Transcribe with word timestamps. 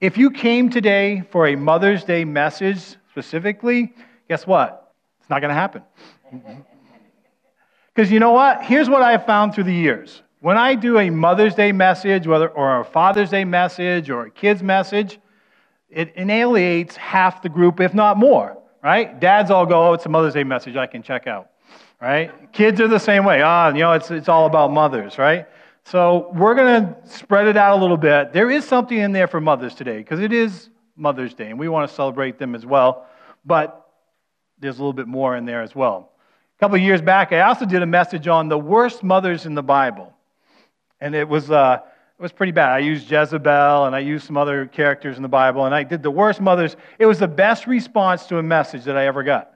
If 0.00 0.16
you 0.16 0.30
came 0.30 0.70
today 0.70 1.24
for 1.30 1.48
a 1.48 1.56
Mother's 1.56 2.04
Day 2.04 2.24
message 2.24 2.96
specifically, 3.10 3.92
guess 4.28 4.46
what? 4.46 4.94
It's 5.20 5.28
not 5.28 5.40
going 5.40 5.50
to 5.50 5.54
happen. 5.54 5.82
Because 7.94 8.12
you 8.12 8.20
know 8.20 8.30
what? 8.30 8.62
Here's 8.62 8.88
what 8.88 9.02
I 9.02 9.10
have 9.10 9.26
found 9.26 9.52
through 9.52 9.64
the 9.64 9.74
years. 9.74 10.22
When 10.38 10.56
I 10.56 10.76
do 10.76 11.00
a 11.00 11.10
Mother's 11.10 11.56
Day 11.56 11.72
message, 11.72 12.28
whether 12.28 12.48
or 12.48 12.78
a 12.78 12.84
Father's 12.84 13.30
Day 13.30 13.44
message 13.44 14.08
or 14.08 14.26
a 14.26 14.30
kid's 14.30 14.62
message, 14.62 15.18
it 15.90 16.14
annihilates 16.14 16.94
half 16.94 17.42
the 17.42 17.48
group, 17.48 17.80
if 17.80 17.94
not 17.94 18.16
more, 18.16 18.56
right? 18.84 19.18
Dads 19.18 19.50
all 19.50 19.66
go, 19.66 19.88
oh, 19.88 19.94
it's 19.94 20.06
a 20.06 20.08
Mother's 20.08 20.34
Day 20.34 20.44
message 20.44 20.76
I 20.76 20.86
can 20.86 21.02
check 21.02 21.26
out, 21.26 21.50
right? 22.00 22.52
Kids 22.52 22.80
are 22.80 22.86
the 22.86 23.00
same 23.00 23.24
way. 23.24 23.42
Ah, 23.42 23.70
you 23.70 23.80
know, 23.80 23.94
it's, 23.94 24.12
it's 24.12 24.28
all 24.28 24.46
about 24.46 24.70
mothers, 24.70 25.18
right? 25.18 25.48
So 25.90 26.30
we're 26.34 26.54
going 26.54 26.84
to 26.84 26.96
spread 27.08 27.46
it 27.46 27.56
out 27.56 27.78
a 27.78 27.80
little 27.80 27.96
bit. 27.96 28.34
There 28.34 28.50
is 28.50 28.66
something 28.66 28.98
in 28.98 29.12
there 29.12 29.26
for 29.26 29.40
mothers 29.40 29.74
today 29.74 29.96
because 29.96 30.20
it 30.20 30.34
is 30.34 30.68
Mother's 30.96 31.32
Day, 31.32 31.48
and 31.48 31.58
we 31.58 31.70
want 31.70 31.88
to 31.88 31.94
celebrate 31.94 32.38
them 32.38 32.54
as 32.54 32.66
well. 32.66 33.06
But 33.46 33.88
there's 34.58 34.76
a 34.76 34.80
little 34.80 34.92
bit 34.92 35.06
more 35.06 35.34
in 35.34 35.46
there 35.46 35.62
as 35.62 35.74
well. 35.74 36.12
A 36.58 36.60
couple 36.60 36.76
of 36.76 36.82
years 36.82 37.00
back, 37.00 37.32
I 37.32 37.40
also 37.40 37.64
did 37.64 37.80
a 37.80 37.86
message 37.86 38.28
on 38.28 38.50
the 38.50 38.58
worst 38.58 39.02
mothers 39.02 39.46
in 39.46 39.54
the 39.54 39.62
Bible. 39.62 40.12
And 41.00 41.14
it 41.14 41.26
was, 41.26 41.50
uh, 41.50 41.78
it 42.18 42.22
was 42.22 42.32
pretty 42.32 42.52
bad. 42.52 42.68
I 42.68 42.80
used 42.80 43.10
Jezebel 43.10 43.86
and 43.86 43.96
I 43.96 44.00
used 44.00 44.26
some 44.26 44.36
other 44.36 44.66
characters 44.66 45.16
in 45.16 45.22
the 45.22 45.28
Bible, 45.28 45.64
and 45.64 45.74
I 45.74 45.84
did 45.84 46.02
the 46.02 46.10
worst 46.10 46.42
mothers. 46.42 46.76
It 46.98 47.06
was 47.06 47.18
the 47.18 47.28
best 47.28 47.66
response 47.66 48.26
to 48.26 48.36
a 48.36 48.42
message 48.42 48.84
that 48.84 48.98
I 48.98 49.06
ever 49.06 49.22
got, 49.22 49.52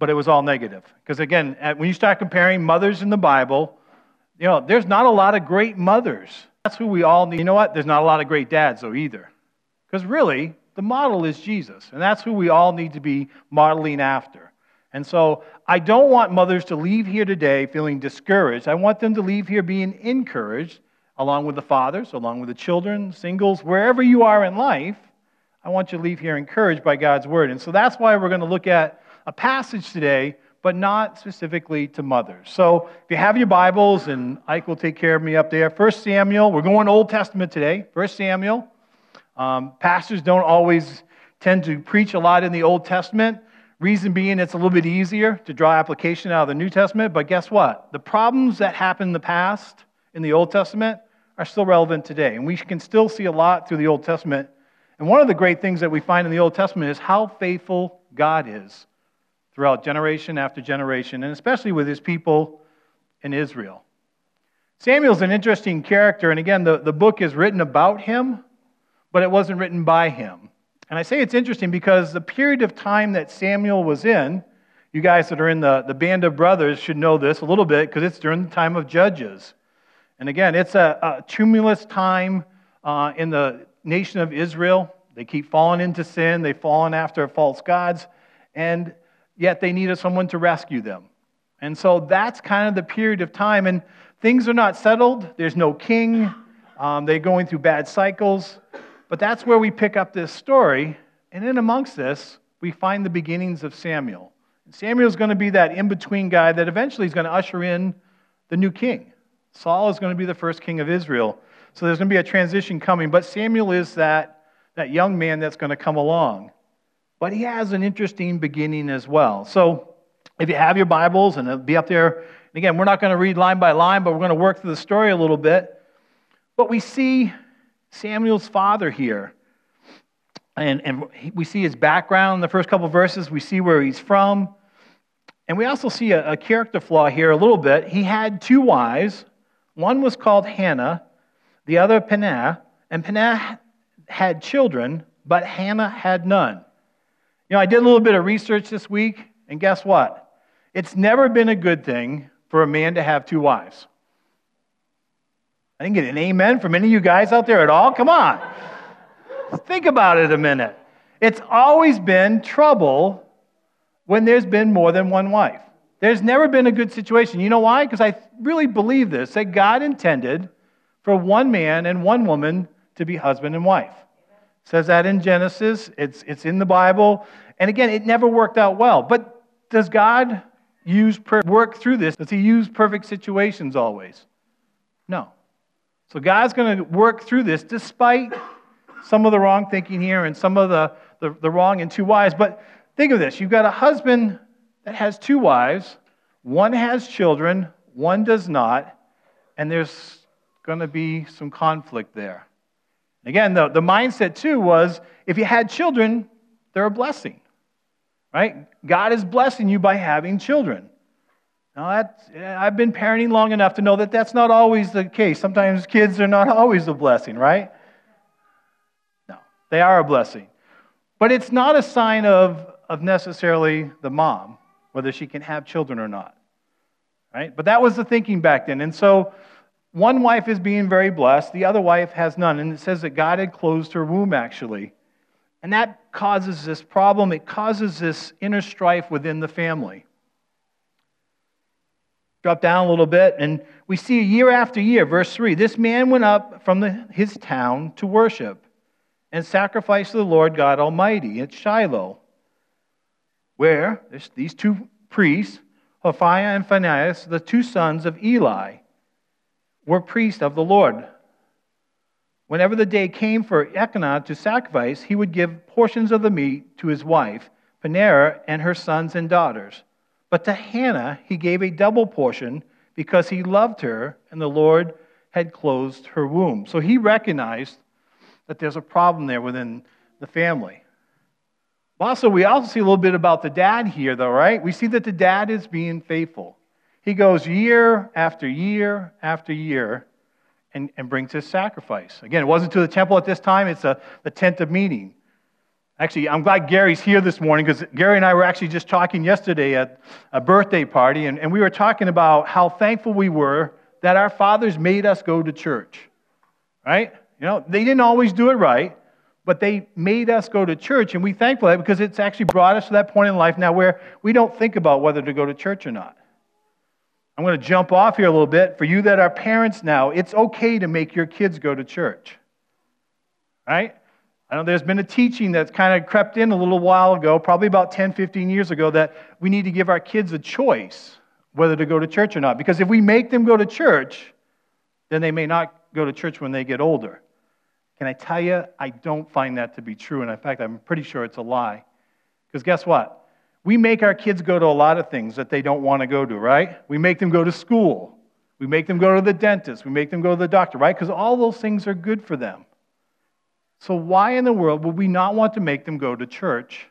but 0.00 0.10
it 0.10 0.14
was 0.14 0.26
all 0.26 0.42
negative. 0.42 0.82
Because 1.04 1.20
again, 1.20 1.56
when 1.76 1.86
you 1.86 1.94
start 1.94 2.18
comparing 2.18 2.60
mothers 2.60 3.02
in 3.02 3.08
the 3.08 3.16
Bible, 3.16 3.76
you 4.40 4.46
know, 4.46 4.64
there's 4.66 4.86
not 4.86 5.04
a 5.04 5.10
lot 5.10 5.34
of 5.34 5.44
great 5.44 5.76
mothers. 5.76 6.30
That's 6.64 6.76
who 6.76 6.86
we 6.86 7.02
all 7.02 7.26
need. 7.26 7.38
You 7.38 7.44
know 7.44 7.54
what? 7.54 7.74
There's 7.74 7.86
not 7.86 8.00
a 8.00 8.04
lot 8.04 8.20
of 8.20 8.26
great 8.26 8.48
dads, 8.48 8.80
though, 8.80 8.94
either. 8.94 9.30
Because 9.86 10.06
really, 10.06 10.54
the 10.76 10.82
model 10.82 11.26
is 11.26 11.38
Jesus, 11.38 11.86
and 11.92 12.00
that's 12.00 12.22
who 12.22 12.32
we 12.32 12.48
all 12.48 12.72
need 12.72 12.94
to 12.94 13.00
be 13.00 13.28
modeling 13.50 14.00
after. 14.00 14.50
And 14.94 15.06
so 15.06 15.44
I 15.68 15.78
don't 15.78 16.10
want 16.10 16.32
mothers 16.32 16.64
to 16.66 16.76
leave 16.76 17.06
here 17.06 17.26
today 17.26 17.66
feeling 17.66 18.00
discouraged. 18.00 18.66
I 18.66 18.74
want 18.74 18.98
them 18.98 19.14
to 19.14 19.22
leave 19.22 19.46
here 19.46 19.62
being 19.62 19.98
encouraged, 20.00 20.80
along 21.18 21.44
with 21.44 21.54
the 21.54 21.62
fathers, 21.62 22.14
along 22.14 22.40
with 22.40 22.48
the 22.48 22.54
children, 22.54 23.12
singles, 23.12 23.62
wherever 23.62 24.02
you 24.02 24.22
are 24.22 24.44
in 24.46 24.56
life. 24.56 24.96
I 25.62 25.68
want 25.68 25.92
you 25.92 25.98
to 25.98 26.04
leave 26.04 26.18
here 26.18 26.38
encouraged 26.38 26.82
by 26.82 26.96
God's 26.96 27.26
word. 27.26 27.50
And 27.50 27.60
so 27.60 27.72
that's 27.72 27.96
why 27.96 28.16
we're 28.16 28.28
going 28.30 28.40
to 28.40 28.46
look 28.46 28.66
at 28.66 29.02
a 29.26 29.32
passage 29.32 29.92
today, 29.92 30.36
but 30.62 30.76
not 30.76 31.18
specifically 31.18 31.88
to 31.88 32.02
mothers. 32.02 32.50
So 32.50 32.88
if 32.88 33.10
you 33.10 33.16
have 33.16 33.36
your 33.36 33.46
Bibles, 33.46 34.08
and 34.08 34.38
Ike 34.46 34.68
will 34.68 34.76
take 34.76 34.96
care 34.96 35.14
of 35.14 35.22
me 35.22 35.36
up 35.36 35.50
there, 35.50 35.70
1 35.70 35.92
Samuel, 35.92 36.52
we're 36.52 36.62
going 36.62 36.88
Old 36.88 37.08
Testament 37.08 37.50
today, 37.50 37.86
1 37.94 38.08
Samuel. 38.08 38.68
Um, 39.36 39.72
pastors 39.80 40.20
don't 40.20 40.42
always 40.42 41.02
tend 41.40 41.64
to 41.64 41.78
preach 41.78 42.12
a 42.12 42.18
lot 42.18 42.44
in 42.44 42.52
the 42.52 42.62
Old 42.62 42.84
Testament. 42.84 43.38
Reason 43.78 44.12
being, 44.12 44.38
it's 44.38 44.52
a 44.52 44.56
little 44.58 44.68
bit 44.68 44.84
easier 44.84 45.40
to 45.46 45.54
draw 45.54 45.72
application 45.72 46.30
out 46.30 46.42
of 46.42 46.48
the 46.48 46.54
New 46.54 46.68
Testament. 46.68 47.14
But 47.14 47.26
guess 47.26 47.50
what? 47.50 47.90
The 47.92 47.98
problems 47.98 48.58
that 48.58 48.74
happened 48.74 49.08
in 49.08 49.12
the 49.14 49.20
past 49.20 49.84
in 50.12 50.20
the 50.20 50.34
Old 50.34 50.50
Testament 50.50 51.00
are 51.38 51.46
still 51.46 51.64
relevant 51.64 52.04
today. 52.04 52.36
And 52.36 52.44
we 52.44 52.58
can 52.58 52.78
still 52.78 53.08
see 53.08 53.24
a 53.24 53.32
lot 53.32 53.66
through 53.66 53.78
the 53.78 53.86
Old 53.86 54.02
Testament. 54.02 54.50
And 54.98 55.08
one 55.08 55.22
of 55.22 55.28
the 55.28 55.34
great 55.34 55.62
things 55.62 55.80
that 55.80 55.90
we 55.90 56.00
find 56.00 56.26
in 56.26 56.30
the 56.30 56.40
Old 56.40 56.54
Testament 56.54 56.90
is 56.90 56.98
how 56.98 57.26
faithful 57.26 58.02
God 58.14 58.46
is 58.46 58.86
throughout 59.60 59.84
generation 59.84 60.38
after 60.38 60.62
generation, 60.62 61.22
and 61.22 61.34
especially 61.34 61.70
with 61.70 61.86
his 61.86 62.00
people 62.00 62.62
in 63.20 63.34
Israel. 63.34 63.82
Samuel's 64.78 65.20
an 65.20 65.30
interesting 65.30 65.82
character, 65.82 66.30
and 66.30 66.40
again, 66.40 66.64
the, 66.64 66.78
the 66.78 66.94
book 66.94 67.20
is 67.20 67.34
written 67.34 67.60
about 67.60 68.00
him, 68.00 68.42
but 69.12 69.22
it 69.22 69.30
wasn't 69.30 69.58
written 69.58 69.84
by 69.84 70.08
him. 70.08 70.48
And 70.88 70.98
I 70.98 71.02
say 71.02 71.20
it's 71.20 71.34
interesting 71.34 71.70
because 71.70 72.10
the 72.10 72.22
period 72.22 72.62
of 72.62 72.74
time 72.74 73.12
that 73.12 73.30
Samuel 73.30 73.84
was 73.84 74.06
in, 74.06 74.42
you 74.94 75.02
guys 75.02 75.28
that 75.28 75.42
are 75.42 75.50
in 75.50 75.60
the, 75.60 75.82
the 75.82 75.92
band 75.92 76.24
of 76.24 76.36
brothers 76.36 76.78
should 76.78 76.96
know 76.96 77.18
this 77.18 77.42
a 77.42 77.44
little 77.44 77.66
bit 77.66 77.90
because 77.90 78.02
it's 78.02 78.18
during 78.18 78.44
the 78.44 78.50
time 78.50 78.76
of 78.76 78.86
Judges. 78.86 79.52
And 80.18 80.30
again, 80.30 80.54
it's 80.54 80.74
a, 80.74 80.98
a 81.02 81.24
tumultuous 81.28 81.84
time 81.84 82.46
uh, 82.82 83.12
in 83.14 83.28
the 83.28 83.66
nation 83.84 84.20
of 84.20 84.32
Israel. 84.32 84.90
They 85.14 85.26
keep 85.26 85.50
falling 85.50 85.82
into 85.82 86.02
sin, 86.02 86.40
they've 86.40 86.56
fallen 86.56 86.94
after 86.94 87.28
false 87.28 87.60
gods, 87.60 88.06
and 88.54 88.94
yet 89.40 89.58
they 89.58 89.72
needed 89.72 89.98
someone 89.98 90.28
to 90.28 90.36
rescue 90.36 90.82
them. 90.82 91.04
And 91.62 91.76
so 91.76 92.00
that's 92.00 92.42
kind 92.42 92.68
of 92.68 92.74
the 92.74 92.82
period 92.82 93.22
of 93.22 93.32
time. 93.32 93.66
And 93.66 93.82
things 94.20 94.46
are 94.48 94.54
not 94.54 94.76
settled, 94.76 95.26
there's 95.38 95.56
no 95.56 95.72
king, 95.72 96.32
um, 96.78 97.06
they're 97.06 97.18
going 97.18 97.46
through 97.46 97.60
bad 97.60 97.88
cycles. 97.88 98.58
But 99.08 99.18
that's 99.18 99.46
where 99.46 99.58
we 99.58 99.70
pick 99.70 99.96
up 99.96 100.12
this 100.12 100.30
story. 100.30 100.96
And 101.32 101.42
in 101.42 101.56
amongst 101.56 101.96
this, 101.96 102.38
we 102.60 102.70
find 102.70 103.04
the 103.04 103.10
beginnings 103.10 103.64
of 103.64 103.74
Samuel. 103.74 104.30
Samuel 104.72 105.08
is 105.08 105.16
going 105.16 105.30
to 105.30 105.36
be 105.36 105.50
that 105.50 105.72
in 105.72 105.88
between 105.88 106.28
guy 106.28 106.52
that 106.52 106.68
eventually 106.68 107.06
is 107.06 107.14
going 107.14 107.24
to 107.24 107.32
usher 107.32 107.64
in 107.64 107.94
the 108.50 108.58
new 108.58 108.70
king. 108.70 109.12
Saul 109.52 109.88
is 109.88 109.98
going 109.98 110.12
to 110.12 110.18
be 110.18 110.26
the 110.26 110.34
first 110.34 110.60
king 110.60 110.80
of 110.80 110.90
Israel. 110.90 111.38
So 111.72 111.86
there's 111.86 111.98
going 111.98 112.10
to 112.10 112.12
be 112.12 112.18
a 112.18 112.22
transition 112.22 112.78
coming. 112.78 113.10
But 113.10 113.24
Samuel 113.24 113.72
is 113.72 113.94
that, 113.94 114.44
that 114.74 114.90
young 114.90 115.18
man 115.18 115.40
that's 115.40 115.56
going 115.56 115.70
to 115.70 115.76
come 115.76 115.96
along. 115.96 116.52
But 117.20 117.34
he 117.34 117.42
has 117.42 117.72
an 117.72 117.82
interesting 117.82 118.38
beginning 118.38 118.88
as 118.88 119.06
well. 119.06 119.44
So 119.44 119.94
if 120.40 120.48
you 120.48 120.54
have 120.56 120.76
your 120.78 120.86
Bibles, 120.86 121.36
and 121.36 121.46
it'll 121.46 121.58
be 121.58 121.76
up 121.76 121.86
there, 121.86 122.20
and 122.20 122.56
again, 122.56 122.78
we're 122.78 122.86
not 122.86 123.00
going 123.00 123.12
to 123.12 123.18
read 123.18 123.36
line 123.36 123.60
by 123.60 123.72
line, 123.72 124.02
but 124.02 124.12
we're 124.12 124.18
going 124.18 124.30
to 124.30 124.34
work 124.34 124.62
through 124.62 124.70
the 124.70 124.76
story 124.76 125.10
a 125.10 125.16
little 125.16 125.36
bit. 125.36 125.80
But 126.56 126.70
we 126.70 126.80
see 126.80 127.32
Samuel's 127.90 128.48
father 128.48 128.90
here. 128.90 129.34
And, 130.56 130.80
and 130.84 131.04
we 131.34 131.44
see 131.44 131.62
his 131.62 131.76
background 131.76 132.38
in 132.38 132.40
the 132.40 132.48
first 132.48 132.68
couple 132.68 132.88
verses. 132.88 133.30
We 133.30 133.40
see 133.40 133.60
where 133.60 133.82
he's 133.82 133.98
from. 133.98 134.54
And 135.46 135.58
we 135.58 135.66
also 135.66 135.90
see 135.90 136.12
a, 136.12 136.32
a 136.32 136.36
character 136.36 136.80
flaw 136.80 137.08
here 137.08 137.30
a 137.30 137.36
little 137.36 137.58
bit. 137.58 137.86
He 137.86 138.02
had 138.02 138.40
two 138.40 138.62
wives. 138.62 139.26
One 139.74 140.00
was 140.00 140.16
called 140.16 140.46
Hannah, 140.46 141.02
the 141.66 141.78
other 141.78 142.00
Peninnah. 142.00 142.62
And 142.90 143.04
Peninnah 143.04 143.60
had 144.08 144.42
children, 144.42 145.04
but 145.26 145.44
Hannah 145.44 145.88
had 145.88 146.26
none. 146.26 146.64
You 147.50 147.56
know, 147.56 147.60
I 147.60 147.66
did 147.66 147.80
a 147.80 147.82
little 147.82 147.98
bit 147.98 148.14
of 148.14 148.24
research 148.24 148.70
this 148.70 148.88
week, 148.88 149.24
and 149.48 149.58
guess 149.58 149.84
what? 149.84 150.30
It's 150.72 150.94
never 150.94 151.28
been 151.28 151.48
a 151.48 151.56
good 151.56 151.84
thing 151.84 152.30
for 152.48 152.62
a 152.62 152.66
man 152.66 152.94
to 152.94 153.02
have 153.02 153.26
two 153.26 153.40
wives. 153.40 153.88
I 155.80 155.84
didn't 155.84 155.96
get 155.96 156.04
an 156.04 156.16
amen 156.16 156.60
from 156.60 156.76
any 156.76 156.86
of 156.86 156.92
you 156.92 157.00
guys 157.00 157.32
out 157.32 157.48
there 157.48 157.60
at 157.60 157.68
all. 157.68 157.92
Come 157.92 158.08
on. 158.08 158.40
Think 159.66 159.86
about 159.86 160.16
it 160.18 160.30
a 160.30 160.38
minute. 160.38 160.78
It's 161.20 161.40
always 161.50 161.98
been 161.98 162.40
trouble 162.40 163.26
when 164.06 164.24
there's 164.24 164.46
been 164.46 164.72
more 164.72 164.92
than 164.92 165.10
one 165.10 165.32
wife. 165.32 165.60
There's 165.98 166.22
never 166.22 166.46
been 166.46 166.68
a 166.68 166.72
good 166.72 166.92
situation. 166.92 167.40
You 167.40 167.48
know 167.48 167.58
why? 167.58 167.84
Because 167.84 168.00
I 168.00 168.16
really 168.40 168.68
believe 168.68 169.10
this 169.10 169.34
that 169.34 169.46
God 169.46 169.82
intended 169.82 170.48
for 171.02 171.16
one 171.16 171.50
man 171.50 171.86
and 171.86 172.04
one 172.04 172.26
woman 172.26 172.68
to 172.94 173.04
be 173.04 173.16
husband 173.16 173.56
and 173.56 173.64
wife. 173.64 173.94
Says 174.70 174.86
that 174.86 175.04
in 175.04 175.20
Genesis, 175.20 175.90
it's, 175.98 176.22
it's 176.28 176.44
in 176.44 176.60
the 176.60 176.66
Bible. 176.66 177.26
And 177.58 177.68
again, 177.68 177.90
it 177.90 178.06
never 178.06 178.28
worked 178.28 178.56
out 178.56 178.78
well. 178.78 179.02
But 179.02 179.42
does 179.68 179.88
God 179.88 180.42
use 180.84 181.18
work 181.44 181.76
through 181.78 181.96
this? 181.96 182.14
Does 182.14 182.30
he 182.30 182.36
use 182.36 182.68
perfect 182.68 183.06
situations 183.06 183.74
always? 183.74 184.26
No. 185.08 185.28
So 186.12 186.20
God's 186.20 186.52
going 186.52 186.78
to 186.78 186.84
work 186.84 187.24
through 187.24 187.42
this 187.42 187.64
despite 187.64 188.32
some 189.04 189.26
of 189.26 189.32
the 189.32 189.40
wrong 189.40 189.66
thinking 189.68 190.00
here 190.00 190.24
and 190.24 190.36
some 190.36 190.56
of 190.56 190.70
the, 190.70 190.92
the, 191.18 191.36
the 191.40 191.50
wrong 191.50 191.80
and 191.80 191.90
two 191.90 192.04
wives. 192.04 192.34
But 192.38 192.62
think 192.96 193.12
of 193.12 193.18
this 193.18 193.40
you've 193.40 193.50
got 193.50 193.64
a 193.64 193.70
husband 193.70 194.38
that 194.84 194.94
has 194.94 195.18
two 195.18 195.40
wives, 195.40 195.96
one 196.42 196.72
has 196.72 197.08
children, 197.08 197.66
one 197.94 198.22
does 198.22 198.48
not, 198.48 198.96
and 199.56 199.68
there's 199.68 200.18
going 200.62 200.78
to 200.78 200.86
be 200.86 201.24
some 201.24 201.50
conflict 201.50 202.14
there. 202.14 202.46
Again, 203.24 203.54
the, 203.54 203.68
the 203.68 203.80
mindset 203.80 204.34
too 204.34 204.60
was 204.60 205.00
if 205.26 205.36
you 205.36 205.44
had 205.44 205.68
children, 205.68 206.28
they're 206.72 206.86
a 206.86 206.90
blessing, 206.90 207.40
right? 208.32 208.66
God 208.84 209.12
is 209.12 209.24
blessing 209.24 209.68
you 209.68 209.78
by 209.78 209.96
having 209.96 210.38
children. 210.38 210.88
Now, 211.76 212.08
I've 212.34 212.76
been 212.76 212.92
parenting 212.92 213.30
long 213.30 213.52
enough 213.52 213.74
to 213.74 213.82
know 213.82 213.96
that 213.96 214.10
that's 214.10 214.34
not 214.34 214.50
always 214.50 214.90
the 214.90 215.04
case. 215.04 215.38
Sometimes 215.38 215.86
kids 215.86 216.20
are 216.20 216.26
not 216.26 216.48
always 216.56 216.88
a 216.88 216.94
blessing, 216.94 217.36
right? 217.36 217.70
No, 219.28 219.36
they 219.70 219.80
are 219.80 220.00
a 220.00 220.04
blessing. 220.04 220.48
But 221.18 221.30
it's 221.30 221.52
not 221.52 221.76
a 221.76 221.82
sign 221.82 222.24
of, 222.26 222.66
of 222.88 223.02
necessarily 223.02 223.90
the 224.02 224.10
mom, 224.10 224.58
whether 224.92 225.12
she 225.12 225.26
can 225.26 225.42
have 225.42 225.64
children 225.64 225.98
or 225.98 226.08
not. 226.08 226.34
Right? 227.32 227.54
But 227.54 227.66
that 227.66 227.80
was 227.80 227.94
the 227.94 228.04
thinking 228.04 228.40
back 228.40 228.66
then. 228.66 228.80
And 228.80 228.92
so 228.92 229.32
one 229.92 230.22
wife 230.22 230.46
is 230.48 230.58
being 230.58 230.88
very 230.88 231.10
blessed, 231.10 231.52
the 231.52 231.64
other 231.64 231.80
wife 231.80 232.12
has 232.12 232.38
none. 232.38 232.60
And 232.60 232.72
it 232.72 232.80
says 232.80 233.02
that 233.02 233.10
God 233.10 233.38
had 233.38 233.52
closed 233.52 233.92
her 233.94 234.04
womb, 234.04 234.32
actually. 234.32 234.92
And 235.62 235.72
that 235.72 236.00
causes 236.12 236.64
this 236.64 236.82
problem. 236.82 237.32
It 237.32 237.44
causes 237.44 237.98
this 237.98 238.32
inner 238.40 238.62
strife 238.62 239.10
within 239.10 239.40
the 239.40 239.48
family. 239.48 240.06
Drop 242.42 242.62
down 242.62 242.86
a 242.86 242.90
little 242.90 243.06
bit, 243.06 243.34
and 243.38 243.62
we 243.86 243.96
see 243.96 244.22
year 244.22 244.48
after 244.48 244.80
year, 244.80 245.04
verse 245.04 245.34
3 245.34 245.54
this 245.54 245.76
man 245.76 246.08
went 246.08 246.24
up 246.24 246.64
from 246.64 246.80
the, 246.80 247.06
his 247.10 247.36
town 247.36 247.92
to 247.96 248.06
worship. 248.06 248.64
and 249.32 249.44
sacrifice 249.46 250.10
to 250.10 250.16
the 250.16 250.24
Lord 250.24 250.56
God 250.56 250.80
Almighty 250.80 251.40
at 251.40 251.52
Shiloh, 251.52 252.18
where 253.56 254.02
these 254.34 254.54
two 254.54 254.88
priests, 255.08 255.60
Hophni 256.00 256.40
and 256.40 256.66
Phinehas, 256.66 257.26
the 257.26 257.38
two 257.38 257.62
sons 257.62 258.06
of 258.06 258.22
Eli, 258.24 258.79
were 259.86 260.00
priests 260.00 260.42
of 260.42 260.54
the 260.54 260.64
Lord. 260.64 261.06
Whenever 262.46 262.74
the 262.74 262.86
day 262.86 263.08
came 263.08 263.44
for 263.44 263.74
Elkanah 263.76 264.24
to 264.26 264.34
sacrifice, 264.34 265.02
he 265.02 265.14
would 265.14 265.32
give 265.32 265.66
portions 265.68 266.10
of 266.10 266.22
the 266.22 266.30
meat 266.30 266.78
to 266.78 266.88
his 266.88 267.04
wife, 267.04 267.48
Peninnah, 267.80 268.40
and 268.48 268.60
her 268.60 268.74
sons 268.74 269.14
and 269.14 269.28
daughters. 269.28 269.82
But 270.30 270.44
to 270.44 270.52
Hannah 270.52 271.20
he 271.24 271.36
gave 271.36 271.62
a 271.62 271.70
double 271.70 272.06
portion 272.06 272.64
because 272.94 273.28
he 273.28 273.42
loved 273.42 273.80
her, 273.80 274.18
and 274.30 274.40
the 274.40 274.48
Lord 274.48 274.94
had 275.30 275.52
closed 275.52 276.06
her 276.06 276.26
womb. 276.26 276.66
So 276.66 276.80
he 276.80 276.98
recognized 276.98 277.78
that 278.48 278.58
there's 278.58 278.76
a 278.76 278.82
problem 278.82 279.26
there 279.26 279.40
within 279.40 279.82
the 280.18 280.26
family. 280.26 280.82
Also, 282.00 282.28
we 282.28 282.44
also 282.44 282.66
see 282.66 282.80
a 282.80 282.82
little 282.82 282.96
bit 282.96 283.14
about 283.14 283.42
the 283.42 283.50
dad 283.50 283.86
here, 283.86 284.16
though, 284.16 284.30
right? 284.30 284.62
We 284.62 284.72
see 284.72 284.86
that 284.88 285.04
the 285.04 285.12
dad 285.12 285.50
is 285.50 285.66
being 285.66 286.00
faithful. 286.00 286.56
He 287.02 287.14
goes 287.14 287.46
year 287.46 288.10
after 288.14 288.48
year 288.48 289.12
after 289.22 289.52
year 289.52 290.06
and, 290.74 290.90
and 290.96 291.08
brings 291.08 291.32
his 291.32 291.46
sacrifice. 291.46 292.20
Again, 292.22 292.42
it 292.42 292.46
wasn't 292.46 292.72
to 292.72 292.80
the 292.80 292.88
temple 292.88 293.16
at 293.16 293.24
this 293.24 293.40
time, 293.40 293.66
it's 293.66 293.84
a, 293.84 294.00
the 294.22 294.30
tent 294.30 294.60
of 294.60 294.70
meeting. 294.70 295.14
Actually, 295.98 296.28
I'm 296.28 296.42
glad 296.42 296.68
Gary's 296.68 297.00
here 297.00 297.20
this 297.20 297.40
morning 297.40 297.66
because 297.66 297.84
Gary 297.94 298.16
and 298.16 298.24
I 298.24 298.32
were 298.32 298.42
actually 298.42 298.68
just 298.68 298.88
talking 298.88 299.22
yesterday 299.22 299.74
at 299.76 300.00
a 300.32 300.40
birthday 300.40 300.84
party, 300.84 301.26
and, 301.26 301.38
and 301.38 301.52
we 301.52 301.60
were 301.60 301.68
talking 301.68 302.08
about 302.08 302.48
how 302.48 302.70
thankful 302.70 303.12
we 303.12 303.28
were 303.28 303.74
that 304.00 304.16
our 304.16 304.30
fathers 304.30 304.78
made 304.78 305.04
us 305.04 305.20
go 305.20 305.42
to 305.42 305.52
church. 305.52 306.08
Right? 306.86 307.12
You 307.38 307.46
know, 307.46 307.64
they 307.68 307.80
didn't 307.80 308.00
always 308.00 308.32
do 308.32 308.48
it 308.48 308.54
right, 308.54 308.96
but 309.44 309.60
they 309.60 309.88
made 309.94 310.30
us 310.30 310.48
go 310.48 310.64
to 310.64 310.74
church, 310.74 311.14
and 311.14 311.22
we 311.22 311.34
thankful 311.34 311.68
that 311.68 311.76
because 311.76 312.00
it's 312.00 312.18
actually 312.18 312.46
brought 312.46 312.76
us 312.76 312.86
to 312.86 312.94
that 312.94 313.08
point 313.08 313.28
in 313.28 313.36
life 313.36 313.58
now 313.58 313.72
where 313.72 314.00
we 314.22 314.32
don't 314.32 314.56
think 314.56 314.76
about 314.76 315.02
whether 315.02 315.20
to 315.20 315.32
go 315.34 315.44
to 315.44 315.52
church 315.52 315.86
or 315.86 315.92
not. 315.92 316.16
I'm 317.36 317.44
going 317.44 317.58
to 317.58 317.66
jump 317.66 317.92
off 317.92 318.16
here 318.16 318.26
a 318.26 318.30
little 318.30 318.46
bit. 318.46 318.76
For 318.76 318.84
you 318.84 319.02
that 319.02 319.18
are 319.18 319.30
parents 319.30 319.82
now, 319.82 320.10
it's 320.10 320.34
okay 320.34 320.78
to 320.78 320.88
make 320.88 321.14
your 321.14 321.26
kids 321.26 321.58
go 321.58 321.74
to 321.74 321.84
church. 321.84 322.36
Right? 323.66 323.94
I 324.50 324.56
know 324.56 324.64
there's 324.64 324.82
been 324.82 324.98
a 324.98 325.04
teaching 325.04 325.52
that's 325.52 325.70
kind 325.70 326.00
of 326.02 326.08
crept 326.08 326.36
in 326.36 326.50
a 326.50 326.56
little 326.56 326.80
while 326.80 327.14
ago, 327.14 327.38
probably 327.38 327.68
about 327.68 327.92
10, 327.92 328.12
15 328.12 328.50
years 328.50 328.70
ago, 328.70 328.90
that 328.90 329.14
we 329.38 329.48
need 329.48 329.64
to 329.64 329.70
give 329.70 329.88
our 329.88 330.00
kids 330.00 330.32
a 330.32 330.38
choice 330.38 331.16
whether 331.52 331.76
to 331.76 331.86
go 331.86 331.98
to 331.98 332.06
church 332.06 332.36
or 332.36 332.40
not. 332.40 332.58
Because 332.58 332.80
if 332.80 332.88
we 332.88 333.00
make 333.00 333.30
them 333.30 333.44
go 333.44 333.56
to 333.56 333.66
church, 333.66 334.32
then 335.08 335.20
they 335.20 335.30
may 335.30 335.46
not 335.46 335.74
go 335.94 336.04
to 336.04 336.12
church 336.12 336.40
when 336.40 336.52
they 336.52 336.64
get 336.64 336.80
older. 336.80 337.22
Can 337.98 338.06
I 338.06 338.12
tell 338.12 338.40
you, 338.40 338.64
I 338.78 338.90
don't 338.90 339.30
find 339.30 339.58
that 339.58 339.74
to 339.76 339.82
be 339.82 339.94
true. 339.94 340.22
And 340.22 340.30
in 340.30 340.36
fact, 340.36 340.60
I'm 340.60 340.78
pretty 340.78 341.02
sure 341.02 341.24
it's 341.24 341.36
a 341.36 341.42
lie. 341.42 341.84
Because 342.46 342.62
guess 342.62 342.86
what? 342.86 343.19
We 343.64 343.76
make 343.76 344.02
our 344.02 344.14
kids 344.14 344.42
go 344.42 344.58
to 344.58 344.66
a 344.66 344.68
lot 344.68 344.98
of 344.98 345.10
things 345.10 345.36
that 345.36 345.50
they 345.50 345.62
don't 345.62 345.82
want 345.82 346.00
to 346.00 346.06
go 346.06 346.24
to, 346.24 346.36
right? 346.36 346.78
We 346.88 346.98
make 346.98 347.18
them 347.18 347.30
go 347.30 347.44
to 347.44 347.52
school. 347.52 348.16
We 348.58 348.66
make 348.66 348.86
them 348.86 348.98
go 348.98 349.14
to 349.14 349.20
the 349.20 349.32
dentist. 349.32 349.84
We 349.84 349.90
make 349.90 350.10
them 350.10 350.22
go 350.22 350.30
to 350.30 350.36
the 350.36 350.48
doctor, 350.48 350.78
right? 350.78 350.94
Because 350.94 351.10
all 351.10 351.36
those 351.36 351.56
things 351.56 351.86
are 351.86 351.94
good 351.94 352.22
for 352.22 352.36
them. 352.36 352.64
So, 353.80 353.94
why 353.94 354.32
in 354.32 354.44
the 354.44 354.52
world 354.52 354.84
would 354.84 354.96
we 354.96 355.08
not 355.08 355.34
want 355.34 355.54
to 355.54 355.60
make 355.60 355.84
them 355.86 355.96
go 355.96 356.14
to 356.14 356.26
church 356.26 356.86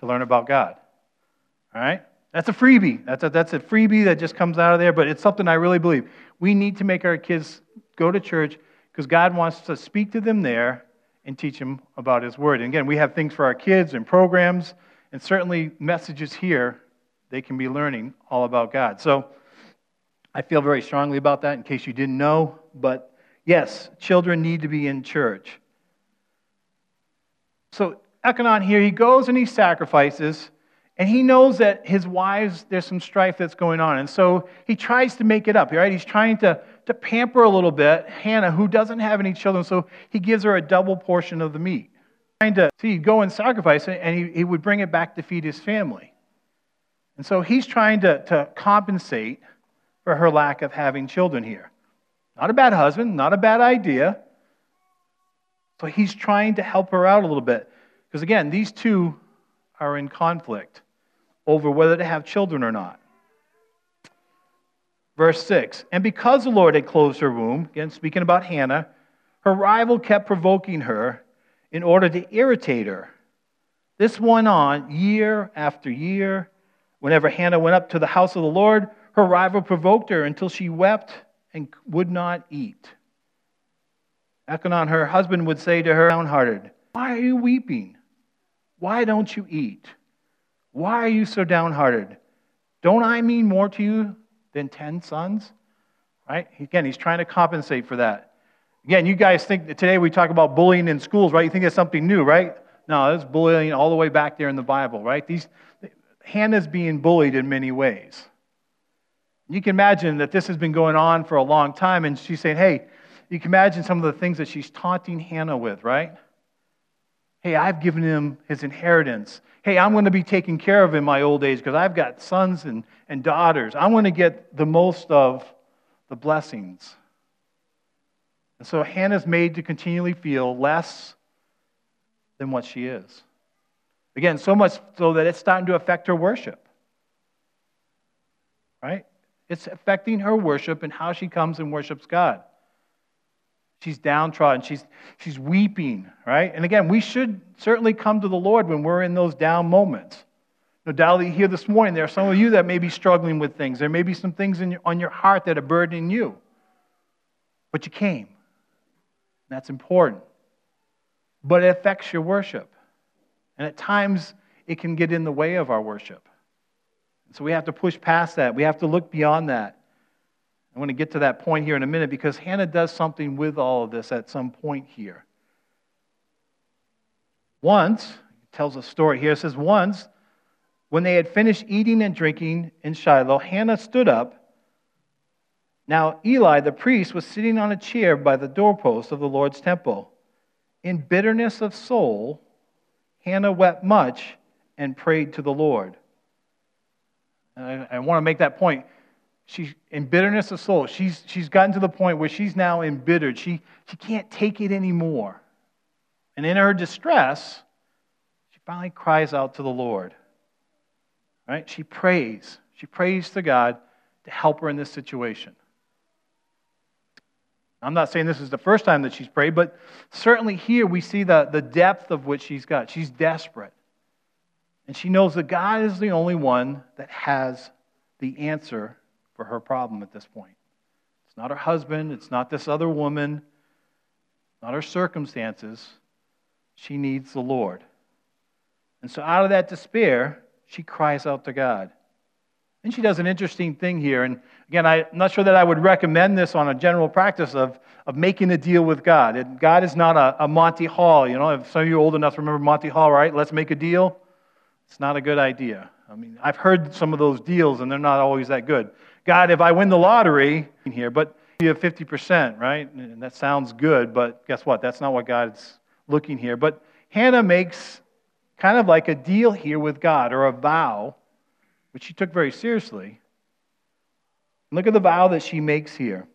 to 0.00 0.06
learn 0.06 0.22
about 0.22 0.46
God? 0.46 0.76
All 1.74 1.80
right? 1.80 2.02
That's 2.32 2.48
a 2.48 2.52
freebie. 2.52 3.04
That's 3.04 3.22
a, 3.22 3.30
that's 3.30 3.52
a 3.52 3.60
freebie 3.60 4.04
that 4.06 4.18
just 4.18 4.34
comes 4.34 4.58
out 4.58 4.74
of 4.74 4.80
there, 4.80 4.92
but 4.92 5.06
it's 5.06 5.22
something 5.22 5.46
I 5.46 5.54
really 5.54 5.78
believe. 5.78 6.10
We 6.40 6.52
need 6.52 6.76
to 6.78 6.84
make 6.84 7.04
our 7.04 7.16
kids 7.16 7.60
go 7.96 8.10
to 8.10 8.18
church 8.18 8.58
because 8.90 9.06
God 9.06 9.36
wants 9.36 9.60
to 9.62 9.76
speak 9.76 10.10
to 10.12 10.20
them 10.20 10.42
there 10.42 10.84
and 11.24 11.38
teach 11.38 11.60
them 11.60 11.80
about 11.96 12.24
His 12.24 12.36
Word. 12.36 12.60
And 12.60 12.68
again, 12.68 12.86
we 12.86 12.96
have 12.96 13.14
things 13.14 13.32
for 13.32 13.44
our 13.44 13.54
kids 13.54 13.94
and 13.94 14.04
programs, 14.04 14.74
and 15.14 15.22
certainly 15.22 15.70
messages 15.78 16.32
here, 16.32 16.80
they 17.30 17.40
can 17.40 17.56
be 17.56 17.68
learning 17.68 18.12
all 18.28 18.42
about 18.42 18.72
God. 18.72 19.00
So 19.00 19.26
I 20.34 20.42
feel 20.42 20.60
very 20.60 20.82
strongly 20.82 21.18
about 21.18 21.42
that 21.42 21.52
in 21.52 21.62
case 21.62 21.86
you 21.86 21.92
didn't 21.92 22.18
know. 22.18 22.58
But 22.74 23.16
yes, 23.44 23.90
children 24.00 24.42
need 24.42 24.62
to 24.62 24.68
be 24.68 24.88
in 24.88 25.04
church. 25.04 25.60
So 27.70 28.00
Elkanah 28.24 28.64
here, 28.64 28.80
he 28.80 28.90
goes 28.90 29.28
and 29.28 29.38
he 29.38 29.46
sacrifices. 29.46 30.50
And 30.96 31.08
he 31.08 31.22
knows 31.22 31.58
that 31.58 31.86
his 31.86 32.08
wives, 32.08 32.66
there's 32.68 32.84
some 32.84 32.98
strife 32.98 33.38
that's 33.38 33.54
going 33.54 33.78
on. 33.78 33.98
And 33.98 34.10
so 34.10 34.48
he 34.66 34.74
tries 34.74 35.14
to 35.18 35.24
make 35.24 35.46
it 35.46 35.54
up, 35.54 35.70
right? 35.70 35.92
He's 35.92 36.04
trying 36.04 36.38
to, 36.38 36.60
to 36.86 36.92
pamper 36.92 37.44
a 37.44 37.48
little 37.48 37.70
bit 37.70 38.08
Hannah, 38.08 38.50
who 38.50 38.66
doesn't 38.66 38.98
have 38.98 39.20
any 39.20 39.32
children. 39.32 39.62
So 39.62 39.86
he 40.10 40.18
gives 40.18 40.42
her 40.42 40.56
a 40.56 40.62
double 40.62 40.96
portion 40.96 41.40
of 41.40 41.52
the 41.52 41.60
meat. 41.60 41.92
Trying 42.40 42.54
to 42.54 42.70
see, 42.80 42.98
go 42.98 43.22
and 43.22 43.30
sacrifice 43.30 43.88
it, 43.88 44.00
and 44.02 44.16
he, 44.16 44.32
he 44.32 44.44
would 44.44 44.62
bring 44.62 44.80
it 44.80 44.90
back 44.90 45.14
to 45.16 45.22
feed 45.22 45.44
his 45.44 45.58
family. 45.58 46.12
And 47.16 47.24
so 47.24 47.40
he's 47.40 47.66
trying 47.66 48.00
to, 48.00 48.24
to 48.26 48.48
compensate 48.56 49.40
for 50.02 50.14
her 50.14 50.30
lack 50.30 50.62
of 50.62 50.72
having 50.72 51.06
children 51.06 51.44
here. 51.44 51.70
Not 52.38 52.50
a 52.50 52.52
bad 52.52 52.72
husband, 52.72 53.16
not 53.16 53.32
a 53.32 53.36
bad 53.36 53.60
idea. 53.60 54.18
So 55.80 55.86
he's 55.86 56.14
trying 56.14 56.56
to 56.56 56.62
help 56.62 56.90
her 56.90 57.06
out 57.06 57.24
a 57.24 57.26
little 57.26 57.40
bit. 57.40 57.70
Because 58.08 58.22
again, 58.22 58.50
these 58.50 58.72
two 58.72 59.18
are 59.80 59.96
in 59.96 60.08
conflict 60.08 60.82
over 61.46 61.70
whether 61.70 61.96
to 61.96 62.04
have 62.04 62.24
children 62.24 62.62
or 62.62 62.72
not. 62.72 63.00
Verse 65.16 65.44
6 65.46 65.84
And 65.92 66.02
because 66.02 66.44
the 66.44 66.50
Lord 66.50 66.74
had 66.74 66.86
closed 66.86 67.20
her 67.20 67.30
womb, 67.30 67.68
again 67.72 67.90
speaking 67.90 68.22
about 68.22 68.44
Hannah, 68.44 68.88
her 69.40 69.54
rival 69.54 69.98
kept 69.98 70.26
provoking 70.26 70.80
her 70.82 71.23
in 71.74 71.82
order 71.82 72.08
to 72.08 72.24
irritate 72.34 72.86
her. 72.86 73.10
This 73.98 74.20
went 74.20 74.46
on 74.46 74.92
year 74.92 75.50
after 75.56 75.90
year. 75.90 76.48
Whenever 77.00 77.28
Hannah 77.28 77.58
went 77.58 77.74
up 77.74 77.90
to 77.90 77.98
the 77.98 78.06
house 78.06 78.36
of 78.36 78.42
the 78.42 78.48
Lord, 78.48 78.88
her 79.12 79.24
rival 79.24 79.60
provoked 79.60 80.08
her 80.10 80.22
until 80.22 80.48
she 80.48 80.68
wept 80.68 81.12
and 81.52 81.66
would 81.86 82.12
not 82.12 82.46
eat. 82.48 82.88
Elkanah, 84.46 84.86
her 84.86 85.04
husband, 85.04 85.48
would 85.48 85.58
say 85.58 85.82
to 85.82 85.92
her, 85.92 86.08
downhearted, 86.10 86.70
Why 86.92 87.12
are 87.12 87.18
you 87.18 87.36
weeping? 87.36 87.96
Why 88.78 89.04
don't 89.04 89.36
you 89.36 89.44
eat? 89.50 89.88
Why 90.70 90.92
are 90.92 91.08
you 91.08 91.26
so 91.26 91.42
downhearted? 91.42 92.18
Don't 92.82 93.02
I 93.02 93.20
mean 93.20 93.46
more 93.46 93.68
to 93.70 93.82
you 93.82 94.16
than 94.52 94.68
ten 94.68 95.02
sons? 95.02 95.50
Right? 96.28 96.46
Again, 96.60 96.84
he's 96.84 96.96
trying 96.96 97.18
to 97.18 97.24
compensate 97.24 97.86
for 97.86 97.96
that. 97.96 98.33
Again, 98.84 99.06
you 99.06 99.14
guys 99.14 99.44
think 99.44 99.66
that 99.68 99.78
today 99.78 99.96
we 99.96 100.10
talk 100.10 100.28
about 100.28 100.54
bullying 100.54 100.88
in 100.88 101.00
schools, 101.00 101.32
right? 101.32 101.44
You 101.44 101.50
think 101.50 101.64
it's 101.64 101.74
something 101.74 102.06
new, 102.06 102.22
right? 102.22 102.54
No, 102.86 103.14
it's 103.14 103.24
bullying 103.24 103.72
all 103.72 103.88
the 103.88 103.96
way 103.96 104.10
back 104.10 104.36
there 104.36 104.50
in 104.50 104.56
the 104.56 104.62
Bible, 104.62 105.02
right? 105.02 105.26
These, 105.26 105.48
Hannah's 106.22 106.66
being 106.66 106.98
bullied 106.98 107.34
in 107.34 107.48
many 107.48 107.72
ways. 107.72 108.22
You 109.48 109.62
can 109.62 109.70
imagine 109.70 110.18
that 110.18 110.32
this 110.32 110.46
has 110.48 110.58
been 110.58 110.72
going 110.72 110.96
on 110.96 111.24
for 111.24 111.36
a 111.36 111.42
long 111.42 111.72
time, 111.72 112.04
and 112.04 112.18
she's 112.18 112.40
saying, 112.40 112.58
hey, 112.58 112.82
you 113.30 113.40
can 113.40 113.48
imagine 113.50 113.84
some 113.84 114.04
of 114.04 114.12
the 114.12 114.18
things 114.18 114.36
that 114.36 114.48
she's 114.48 114.68
taunting 114.70 115.18
Hannah 115.18 115.56
with, 115.56 115.82
right? 115.82 116.12
Hey, 117.40 117.56
I've 117.56 117.80
given 117.80 118.02
him 118.02 118.36
his 118.48 118.62
inheritance. 118.64 119.40
Hey, 119.62 119.78
I'm 119.78 119.92
going 119.92 120.04
to 120.04 120.10
be 120.10 120.22
taken 120.22 120.58
care 120.58 120.84
of 120.84 120.94
in 120.94 121.04
my 121.04 121.22
old 121.22 121.42
age 121.42 121.58
because 121.58 121.74
I've 121.74 121.94
got 121.94 122.20
sons 122.20 122.64
and, 122.64 122.84
and 123.08 123.22
daughters. 123.22 123.74
I 123.74 123.86
want 123.86 124.04
to 124.06 124.10
get 124.10 124.54
the 124.54 124.66
most 124.66 125.10
of 125.10 125.42
the 126.10 126.16
blessings. 126.16 126.96
And 128.64 128.68
so 128.70 128.82
Hannah's 128.82 129.26
made 129.26 129.56
to 129.56 129.62
continually 129.62 130.14
feel 130.14 130.56
less 130.56 131.14
than 132.38 132.50
what 132.50 132.64
she 132.64 132.86
is. 132.86 133.22
Again, 134.16 134.38
so 134.38 134.54
much 134.54 134.78
so 134.96 135.12
that 135.12 135.26
it's 135.26 135.38
starting 135.38 135.66
to 135.66 135.74
affect 135.74 136.06
her 136.06 136.16
worship. 136.16 136.66
Right? 138.82 139.04
It's 139.50 139.66
affecting 139.66 140.20
her 140.20 140.34
worship 140.34 140.82
and 140.82 140.90
how 140.90 141.12
she 141.12 141.28
comes 141.28 141.58
and 141.58 141.70
worships 141.70 142.06
God. 142.06 142.40
She's 143.82 143.98
downtrodden. 143.98 144.62
She's, 144.62 144.82
she's 145.18 145.38
weeping, 145.38 146.10
right? 146.26 146.50
And 146.54 146.64
again, 146.64 146.88
we 146.88 147.00
should 147.00 147.42
certainly 147.58 147.92
come 147.92 148.22
to 148.22 148.28
the 148.28 148.34
Lord 148.34 148.66
when 148.66 148.82
we're 148.82 149.02
in 149.02 149.12
those 149.12 149.34
down 149.34 149.68
moments. 149.68 150.24
No 150.86 150.92
doubt 150.92 151.18
here 151.18 151.48
this 151.48 151.68
morning, 151.68 151.92
there 151.92 152.04
are 152.04 152.08
some 152.08 152.28
of 152.28 152.38
you 152.38 152.48
that 152.52 152.64
may 152.64 152.78
be 152.78 152.88
struggling 152.88 153.38
with 153.38 153.56
things. 153.58 153.78
There 153.78 153.90
may 153.90 154.02
be 154.02 154.14
some 154.14 154.32
things 154.32 154.58
your, 154.58 154.80
on 154.86 155.00
your 155.00 155.10
heart 155.10 155.44
that 155.44 155.58
are 155.58 155.60
burdening 155.60 156.08
you. 156.08 156.38
But 157.70 157.84
you 157.84 157.92
came. 157.92 158.28
That's 159.54 159.70
important. 159.70 160.20
But 161.44 161.62
it 161.62 161.68
affects 161.68 162.12
your 162.12 162.22
worship. 162.22 162.72
And 163.56 163.68
at 163.68 163.76
times, 163.76 164.34
it 164.66 164.80
can 164.80 164.96
get 164.96 165.12
in 165.12 165.22
the 165.22 165.30
way 165.30 165.54
of 165.54 165.70
our 165.70 165.80
worship. 165.80 166.28
So 167.34 167.44
we 167.44 167.52
have 167.52 167.64
to 167.66 167.72
push 167.72 168.00
past 168.00 168.34
that. 168.34 168.56
We 168.56 168.64
have 168.64 168.78
to 168.78 168.88
look 168.88 169.12
beyond 169.12 169.50
that. 169.50 169.78
I 170.74 170.80
want 170.80 170.88
to 170.88 170.94
get 170.94 171.12
to 171.12 171.20
that 171.20 171.38
point 171.38 171.66
here 171.66 171.76
in 171.76 171.84
a 171.84 171.86
minute 171.86 172.10
because 172.10 172.36
Hannah 172.36 172.66
does 172.66 172.90
something 172.90 173.36
with 173.36 173.56
all 173.56 173.84
of 173.84 173.92
this 173.92 174.10
at 174.10 174.28
some 174.28 174.50
point 174.50 174.86
here. 174.88 175.24
Once, 177.62 178.12
tells 178.50 178.74
a 178.74 178.82
story 178.82 179.20
here, 179.20 179.32
it 179.32 179.38
says, 179.38 179.56
Once, 179.56 180.08
when 180.88 181.04
they 181.04 181.14
had 181.14 181.28
finished 181.28 181.64
eating 181.68 182.02
and 182.02 182.12
drinking 182.12 182.72
in 182.82 182.92
Shiloh, 182.92 183.38
Hannah 183.38 183.76
stood 183.76 184.08
up. 184.08 184.43
Now, 185.86 186.20
Eli 186.24 186.60
the 186.60 186.72
priest 186.72 187.14
was 187.14 187.26
sitting 187.26 187.58
on 187.58 187.72
a 187.72 187.76
chair 187.76 188.16
by 188.16 188.36
the 188.36 188.48
doorpost 188.48 189.12
of 189.12 189.20
the 189.20 189.28
Lord's 189.28 189.60
temple. 189.60 190.10
In 190.82 190.98
bitterness 190.98 191.60
of 191.60 191.74
soul, 191.74 192.40
Hannah 193.20 193.52
wept 193.52 193.84
much 193.84 194.36
and 194.78 194.96
prayed 194.96 195.34
to 195.34 195.42
the 195.42 195.52
Lord. 195.52 195.96
I, 197.56 197.86
I 197.90 197.98
want 198.00 198.18
to 198.18 198.22
make 198.22 198.38
that 198.38 198.58
point. 198.58 198.84
She's 199.46 199.74
in 199.90 200.06
bitterness 200.06 200.50
of 200.50 200.60
soul. 200.60 200.86
She's, 200.86 201.22
she's 201.26 201.48
gotten 201.48 201.72
to 201.74 201.80
the 201.80 201.88
point 201.88 202.18
where 202.18 202.28
she's 202.28 202.56
now 202.56 202.82
embittered. 202.82 203.38
She, 203.38 203.60
she 203.90 203.96
can't 203.96 204.30
take 204.30 204.60
it 204.60 204.72
anymore. 204.72 205.40
And 206.36 206.44
in 206.46 206.56
her 206.56 206.72
distress, 206.74 207.62
she 208.50 208.60
finally 208.66 208.90
cries 208.90 209.34
out 209.34 209.54
to 209.54 209.62
the 209.62 209.68
Lord. 209.68 210.14
Right? 211.46 211.68
She 211.68 211.82
prays. 211.82 212.58
She 212.74 212.86
prays 212.86 213.30
to 213.30 213.42
God 213.42 213.76
to 214.24 214.30
help 214.30 214.60
her 214.60 214.70
in 214.70 214.76
this 214.76 214.90
situation. 214.90 215.54
I'm 217.84 217.94
not 217.94 218.10
saying 218.10 218.26
this 218.26 218.40
is 218.40 218.50
the 218.50 218.58
first 218.58 218.84
time 218.84 219.02
that 219.02 219.12
she's 219.12 219.28
prayed, 219.28 219.54
but 219.54 219.78
certainly 220.10 220.56
here 220.56 220.86
we 220.86 221.00
see 221.00 221.22
the, 221.22 221.48
the 221.50 221.60
depth 221.60 222.10
of 222.10 222.24
what 222.26 222.40
she's 222.40 222.64
got. 222.64 222.88
She's 222.88 223.10
desperate. 223.10 223.74
And 224.86 224.96
she 224.96 225.08
knows 225.08 225.34
that 225.34 225.44
God 225.44 225.82
is 225.82 225.98
the 225.98 226.12
only 226.12 226.34
one 226.34 226.82
that 226.96 227.10
has 227.10 227.70
the 228.20 228.38
answer 228.38 228.96
for 229.36 229.44
her 229.44 229.60
problem 229.60 230.02
at 230.02 230.12
this 230.12 230.26
point. 230.26 230.54
It's 231.26 231.36
not 231.36 231.50
her 231.50 231.56
husband, 231.56 232.12
it's 232.12 232.30
not 232.30 232.48
this 232.48 232.68
other 232.68 232.88
woman, 232.88 233.42
not 234.62 234.72
her 234.72 234.82
circumstances. 234.82 235.86
She 236.76 236.96
needs 236.96 237.32
the 237.32 237.40
Lord. 237.40 237.84
And 239.02 239.10
so, 239.10 239.20
out 239.22 239.44
of 239.44 239.50
that 239.50 239.68
despair, 239.68 240.42
she 240.66 240.82
cries 240.82 241.26
out 241.26 241.44
to 241.44 241.52
God. 241.52 241.90
And 242.84 242.92
she 242.92 243.00
does 243.00 243.18
an 243.18 243.26
interesting 243.26 243.74
thing 243.74 243.98
here. 243.98 244.24
And 244.24 244.40
again, 244.68 244.84
I'm 244.84 245.06
not 245.12 245.32
sure 245.32 245.42
that 245.42 245.56
I 245.56 245.64
would 245.64 245.78
recommend 245.78 246.36
this 246.36 246.54
on 246.54 246.68
a 246.68 246.74
general 246.74 247.08
practice 247.08 247.54
of, 247.54 247.80
of 248.06 248.14
making 248.14 248.50
a 248.50 248.58
deal 248.58 248.84
with 248.84 249.02
God. 249.02 249.36
And 249.36 249.58
God 249.58 249.82
is 249.82 249.96
not 249.96 250.18
a, 250.18 250.44
a 250.44 250.46
Monty 250.46 250.84
Hall. 250.84 251.26
You 251.26 251.38
know, 251.38 251.48
if 251.50 251.70
some 251.70 251.82
of 251.82 251.88
you 251.88 251.96
are 251.96 252.00
old 252.00 252.14
enough 252.14 252.34
to 252.34 252.42
remember 252.42 252.58
Monty 252.58 252.88
Hall, 252.88 253.10
right? 253.10 253.34
Let's 253.34 253.52
make 253.52 253.70
a 253.70 253.74
deal. 253.74 254.18
It's 254.86 255.00
not 255.00 255.16
a 255.16 255.22
good 255.22 255.38
idea. 255.38 255.90
I 256.10 256.14
mean, 256.14 256.38
I've 256.42 256.56
heard 256.56 256.94
some 256.94 257.14
of 257.14 257.18
those 257.18 257.40
deals, 257.40 257.80
and 257.80 257.90
they're 257.90 257.98
not 257.98 258.20
always 258.20 258.48
that 258.48 258.66
good. 258.66 258.90
God, 259.24 259.50
if 259.50 259.62
I 259.62 259.72
win 259.72 259.88
the 259.88 259.96
lottery 259.96 260.68
here, 260.84 261.10
but 261.10 261.34
you 261.60 261.68
have 261.68 261.80
50%, 261.80 262.58
right? 262.58 262.92
And 262.92 263.22
that 263.22 263.34
sounds 263.34 263.72
good, 263.72 264.12
but 264.12 264.46
guess 264.46 264.66
what? 264.66 264.82
That's 264.82 265.00
not 265.00 265.14
what 265.14 265.26
God's 265.26 265.78
looking 266.06 266.36
here. 266.36 266.58
But 266.58 266.84
Hannah 267.08 267.42
makes 267.42 268.02
kind 268.58 268.76
of 268.76 268.86
like 268.86 269.08
a 269.08 269.14
deal 269.14 269.50
here 269.50 269.78
with 269.78 270.00
God 270.00 270.34
or 270.34 270.46
a 270.46 270.52
vow, 270.52 271.16
which 271.94 272.02
she 272.02 272.12
took 272.12 272.32
very 272.32 272.50
seriously. 272.50 273.20
Look 274.72 274.88
at 274.88 274.92
the 274.92 274.98
vow 275.00 275.28
that 275.28 275.44
she 275.44 275.60
makes 275.60 275.94
here. 275.94 276.26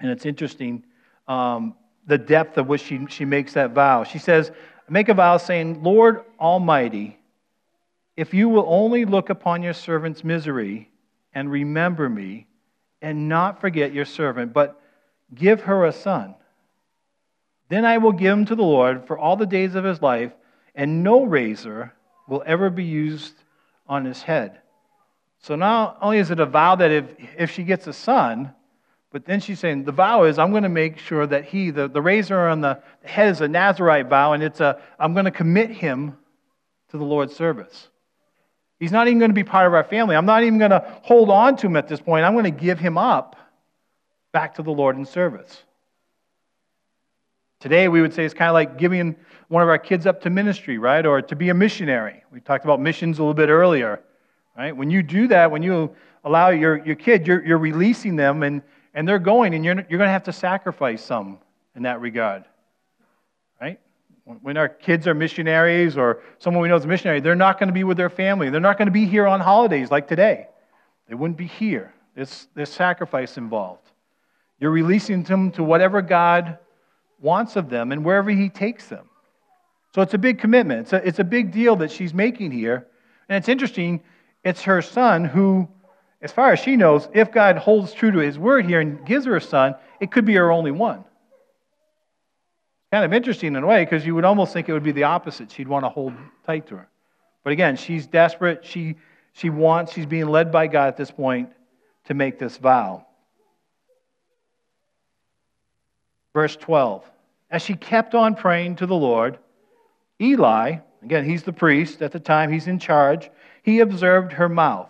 And 0.00 0.10
it's 0.10 0.26
interesting 0.26 0.82
um, 1.28 1.76
the 2.06 2.18
depth 2.18 2.58
of 2.58 2.66
which 2.66 2.80
she, 2.80 3.06
she 3.08 3.24
makes 3.24 3.52
that 3.52 3.70
vow. 3.70 4.02
She 4.02 4.18
says, 4.18 4.50
Make 4.88 5.08
a 5.08 5.14
vow 5.14 5.36
saying, 5.36 5.84
Lord 5.84 6.24
Almighty, 6.40 7.20
if 8.16 8.34
you 8.34 8.48
will 8.48 8.64
only 8.66 9.04
look 9.04 9.30
upon 9.30 9.62
your 9.62 9.74
servant's 9.74 10.24
misery 10.24 10.90
and 11.32 11.48
remember 11.48 12.08
me, 12.08 12.48
and 13.00 13.28
not 13.28 13.60
forget 13.60 13.94
your 13.94 14.04
servant, 14.04 14.52
but 14.52 14.82
give 15.32 15.60
her 15.60 15.84
a 15.84 15.92
son, 15.92 16.34
then 17.68 17.84
I 17.84 17.98
will 17.98 18.10
give 18.10 18.32
him 18.32 18.44
to 18.46 18.56
the 18.56 18.62
Lord 18.64 19.06
for 19.06 19.16
all 19.16 19.36
the 19.36 19.46
days 19.46 19.76
of 19.76 19.84
his 19.84 20.02
life, 20.02 20.32
and 20.74 21.04
no 21.04 21.22
razor 21.22 21.94
will 22.26 22.42
ever 22.44 22.68
be 22.68 22.82
used 22.82 23.34
on 23.86 24.04
his 24.04 24.22
head. 24.22 24.58
So 25.40 25.56
not 25.56 25.98
only 26.02 26.18
is 26.18 26.30
it 26.30 26.38
a 26.38 26.46
vow 26.46 26.76
that 26.76 26.90
if, 26.90 27.04
if 27.36 27.50
she 27.50 27.64
gets 27.64 27.86
a 27.86 27.92
son, 27.92 28.54
but 29.10 29.24
then 29.24 29.40
she's 29.40 29.58
saying 29.58 29.84
the 29.84 29.92
vow 29.92 30.24
is 30.24 30.38
I'm 30.38 30.50
going 30.50 30.62
to 30.62 30.68
make 30.68 30.98
sure 30.98 31.26
that 31.26 31.46
he, 31.46 31.70
the, 31.70 31.88
the 31.88 32.00
razor 32.00 32.38
on 32.38 32.60
the 32.60 32.82
head 33.02 33.28
is 33.28 33.40
a 33.40 33.48
Nazarite 33.48 34.06
vow, 34.08 34.34
and 34.34 34.42
it's 34.42 34.60
a 34.60 34.80
I'm 34.98 35.14
going 35.14 35.24
to 35.24 35.30
commit 35.30 35.70
him 35.70 36.16
to 36.90 36.98
the 36.98 37.04
Lord's 37.04 37.34
service. 37.34 37.88
He's 38.78 38.92
not 38.92 39.08
even 39.08 39.18
going 39.18 39.30
to 39.30 39.34
be 39.34 39.44
part 39.44 39.66
of 39.66 39.74
our 39.74 39.84
family. 39.84 40.16
I'm 40.16 40.26
not 40.26 40.42
even 40.42 40.58
going 40.58 40.70
to 40.70 41.00
hold 41.02 41.28
on 41.28 41.56
to 41.56 41.66
him 41.66 41.76
at 41.76 41.88
this 41.88 42.00
point. 42.00 42.24
I'm 42.24 42.32
going 42.32 42.44
to 42.44 42.50
give 42.50 42.78
him 42.78 42.96
up 42.96 43.36
back 44.32 44.54
to 44.54 44.62
the 44.62 44.70
Lord 44.70 44.96
in 44.96 45.04
service. 45.04 45.64
Today, 47.60 47.88
we 47.88 48.00
would 48.00 48.14
say 48.14 48.24
it's 48.24 48.32
kind 48.32 48.48
of 48.48 48.54
like 48.54 48.78
giving 48.78 49.16
one 49.48 49.62
of 49.62 49.68
our 49.68 49.78
kids 49.78 50.06
up 50.06 50.22
to 50.22 50.30
ministry, 50.30 50.78
right? 50.78 51.04
Or 51.04 51.20
to 51.20 51.36
be 51.36 51.50
a 51.50 51.54
missionary. 51.54 52.22
We 52.32 52.40
talked 52.40 52.64
about 52.64 52.80
missions 52.80 53.18
a 53.18 53.22
little 53.22 53.34
bit 53.34 53.50
earlier, 53.50 54.02
right? 54.60 54.76
When 54.76 54.90
you 54.90 55.02
do 55.02 55.26
that, 55.28 55.50
when 55.50 55.62
you 55.62 55.96
allow 56.22 56.50
your, 56.50 56.84
your 56.84 56.94
kid, 56.94 57.26
you're, 57.26 57.42
you're 57.42 57.56
releasing 57.56 58.14
them 58.14 58.42
and, 58.42 58.60
and 58.92 59.08
they're 59.08 59.18
going, 59.18 59.54
and 59.54 59.64
you're, 59.64 59.74
you're 59.74 59.96
going 59.96 60.08
to 60.08 60.12
have 60.12 60.24
to 60.24 60.34
sacrifice 60.34 61.02
some 61.02 61.38
in 61.74 61.84
that 61.84 62.02
regard, 62.02 62.44
right? 63.58 63.80
When 64.42 64.58
our 64.58 64.68
kids 64.68 65.06
are 65.06 65.14
missionaries 65.14 65.96
or 65.96 66.20
someone 66.36 66.62
we 66.62 66.68
know 66.68 66.76
is 66.76 66.84
a 66.84 66.88
missionary, 66.88 67.20
they're 67.20 67.34
not 67.34 67.58
going 67.58 67.68
to 67.68 67.72
be 67.72 67.84
with 67.84 67.96
their 67.96 68.10
family. 68.10 68.50
They're 68.50 68.60
not 68.60 68.76
going 68.76 68.84
to 68.84 68.92
be 68.92 69.06
here 69.06 69.26
on 69.26 69.40
holidays 69.40 69.90
like 69.90 70.06
today. 70.06 70.48
They 71.08 71.14
wouldn't 71.14 71.38
be 71.38 71.46
here. 71.46 71.94
There's, 72.14 72.46
there's 72.54 72.70
sacrifice 72.70 73.38
involved. 73.38 73.90
You're 74.58 74.72
releasing 74.72 75.22
them 75.22 75.52
to 75.52 75.64
whatever 75.64 76.02
God 76.02 76.58
wants 77.18 77.56
of 77.56 77.70
them 77.70 77.92
and 77.92 78.04
wherever 78.04 78.30
He 78.30 78.50
takes 78.50 78.88
them. 78.88 79.08
So 79.94 80.02
it's 80.02 80.12
a 80.12 80.18
big 80.18 80.38
commitment. 80.38 80.82
It's 80.82 80.92
a, 80.92 81.08
it's 81.08 81.18
a 81.18 81.24
big 81.24 81.50
deal 81.50 81.76
that 81.76 81.90
she's 81.90 82.12
making 82.12 82.50
here. 82.50 82.86
And 83.30 83.38
it's 83.38 83.48
interesting, 83.48 84.02
it's 84.44 84.62
her 84.62 84.82
son 84.82 85.24
who, 85.24 85.68
as 86.22 86.32
far 86.32 86.52
as 86.52 86.58
she 86.58 86.76
knows, 86.76 87.08
if 87.14 87.30
God 87.30 87.56
holds 87.56 87.92
true 87.92 88.10
to 88.10 88.18
His 88.18 88.38
word 88.38 88.66
here 88.66 88.80
and 88.80 89.04
gives 89.06 89.26
her 89.26 89.36
a 89.36 89.40
son, 89.40 89.74
it 90.00 90.10
could 90.10 90.24
be 90.24 90.34
her 90.34 90.50
only 90.50 90.70
one 90.70 91.04
kind 92.90 93.04
of 93.04 93.12
interesting 93.12 93.54
in 93.54 93.62
a 93.62 93.66
way 93.66 93.84
because 93.84 94.04
you 94.04 94.14
would 94.14 94.24
almost 94.24 94.52
think 94.52 94.68
it 94.68 94.72
would 94.72 94.82
be 94.82 94.92
the 94.92 95.04
opposite. 95.04 95.50
She'd 95.52 95.68
want 95.68 95.84
to 95.84 95.88
hold 95.88 96.12
tight 96.44 96.66
to 96.68 96.76
her. 96.76 96.88
But 97.44 97.52
again, 97.52 97.76
she's 97.76 98.06
desperate. 98.06 98.64
She, 98.64 98.96
she 99.32 99.48
wants, 99.48 99.92
she's 99.92 100.06
being 100.06 100.26
led 100.26 100.50
by 100.50 100.66
God 100.66 100.88
at 100.88 100.96
this 100.96 101.10
point 101.10 101.50
to 102.06 102.14
make 102.14 102.38
this 102.38 102.56
vow. 102.56 103.06
Verse 106.34 106.56
12. 106.56 107.08
As 107.50 107.62
she 107.62 107.74
kept 107.74 108.14
on 108.14 108.34
praying 108.34 108.76
to 108.76 108.86
the 108.86 108.94
Lord, 108.94 109.38
Eli, 110.20 110.78
again, 111.02 111.24
he's 111.24 111.42
the 111.42 111.52
priest 111.52 112.02
at 112.02 112.12
the 112.12 112.20
time, 112.20 112.52
he's 112.52 112.66
in 112.66 112.78
charge, 112.78 113.30
he 113.62 113.80
observed 113.80 114.32
her 114.32 114.48
mouth. 114.48 114.88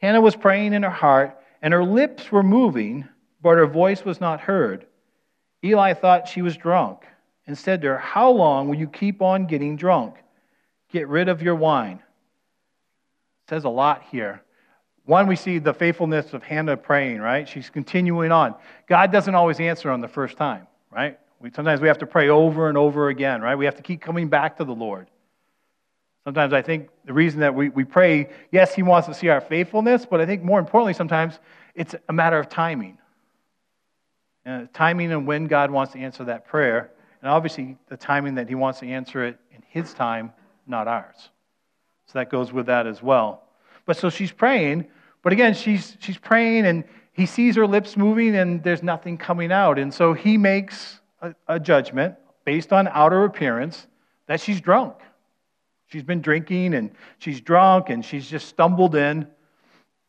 Hannah 0.00 0.20
was 0.20 0.36
praying 0.36 0.72
in 0.72 0.82
her 0.82 0.90
heart, 0.90 1.38
and 1.62 1.74
her 1.74 1.84
lips 1.84 2.32
were 2.32 2.42
moving, 2.42 3.06
but 3.42 3.58
her 3.58 3.66
voice 3.66 4.04
was 4.04 4.20
not 4.20 4.40
heard. 4.40 4.86
Eli 5.62 5.94
thought 5.94 6.28
she 6.28 6.42
was 6.42 6.56
drunk 6.56 7.04
and 7.46 7.56
said 7.56 7.82
to 7.82 7.88
her, 7.88 7.98
How 7.98 8.30
long 8.30 8.68
will 8.68 8.76
you 8.76 8.88
keep 8.88 9.20
on 9.20 9.46
getting 9.46 9.76
drunk? 9.76 10.16
Get 10.90 11.08
rid 11.08 11.28
of 11.28 11.42
your 11.42 11.54
wine. 11.54 11.96
It 13.44 13.50
says 13.50 13.64
a 13.64 13.68
lot 13.68 14.02
here. 14.10 14.42
One, 15.04 15.26
we 15.26 15.36
see 15.36 15.58
the 15.58 15.74
faithfulness 15.74 16.32
of 16.34 16.42
Hannah 16.42 16.76
praying, 16.76 17.20
right? 17.20 17.48
She's 17.48 17.68
continuing 17.68 18.32
on. 18.32 18.54
God 18.88 19.12
doesn't 19.12 19.34
always 19.34 19.60
answer 19.60 19.90
on 19.90 20.00
the 20.00 20.08
first 20.08 20.36
time, 20.36 20.66
right? 20.90 21.18
We, 21.40 21.50
sometimes 21.50 21.80
we 21.80 21.88
have 21.88 21.98
to 21.98 22.06
pray 22.06 22.28
over 22.28 22.68
and 22.68 22.76
over 22.76 23.08
again, 23.08 23.40
right? 23.40 23.56
We 23.56 23.64
have 23.64 23.76
to 23.76 23.82
keep 23.82 24.00
coming 24.00 24.28
back 24.28 24.58
to 24.58 24.64
the 24.64 24.74
Lord. 24.74 25.08
Sometimes 26.24 26.52
I 26.52 26.62
think 26.62 26.90
the 27.06 27.14
reason 27.14 27.40
that 27.40 27.54
we, 27.54 27.70
we 27.70 27.84
pray, 27.84 28.28
yes, 28.52 28.74
He 28.74 28.82
wants 28.82 29.08
to 29.08 29.14
see 29.14 29.28
our 29.28 29.40
faithfulness, 29.40 30.06
but 30.06 30.20
I 30.20 30.26
think 30.26 30.42
more 30.42 30.58
importantly, 30.58 30.92
sometimes 30.92 31.38
it's 31.74 31.94
a 32.08 32.12
matter 32.12 32.38
of 32.38 32.48
timing 32.48 32.98
uh, 34.46 34.66
timing 34.72 35.12
and 35.12 35.26
when 35.26 35.46
God 35.46 35.70
wants 35.70 35.92
to 35.92 35.98
answer 35.98 36.24
that 36.24 36.46
prayer, 36.46 36.90
and 37.22 37.30
obviously 37.30 37.76
the 37.88 37.96
timing 37.96 38.34
that 38.36 38.48
He 38.48 38.54
wants 38.54 38.80
to 38.80 38.86
answer 38.86 39.24
it 39.24 39.38
in 39.54 39.62
His 39.68 39.92
time, 39.92 40.32
not 40.66 40.88
ours. 40.88 41.30
So 42.06 42.18
that 42.18 42.30
goes 42.30 42.52
with 42.52 42.66
that 42.66 42.86
as 42.86 43.02
well. 43.02 43.44
But 43.86 43.96
so 43.96 44.10
she's 44.10 44.32
praying, 44.32 44.86
but 45.22 45.32
again, 45.32 45.54
she's, 45.54 45.96
she's 46.00 46.18
praying 46.18 46.66
and 46.66 46.84
he 47.12 47.26
sees 47.26 47.56
her 47.56 47.66
lips 47.66 47.96
moving 47.96 48.36
and 48.36 48.62
there's 48.62 48.82
nothing 48.82 49.18
coming 49.18 49.52
out. 49.52 49.78
And 49.78 49.92
so 49.92 50.14
he 50.14 50.38
makes 50.38 50.99
a, 51.20 51.34
a 51.48 51.60
judgment 51.60 52.14
based 52.44 52.72
on 52.72 52.88
outer 52.88 53.24
appearance 53.24 53.86
that 54.26 54.40
she's 54.40 54.60
drunk. 54.60 54.94
She's 55.86 56.02
been 56.02 56.20
drinking 56.20 56.74
and 56.74 56.92
she's 57.18 57.40
drunk 57.40 57.90
and 57.90 58.04
she's 58.04 58.28
just 58.28 58.48
stumbled 58.48 58.94
in, 58.94 59.26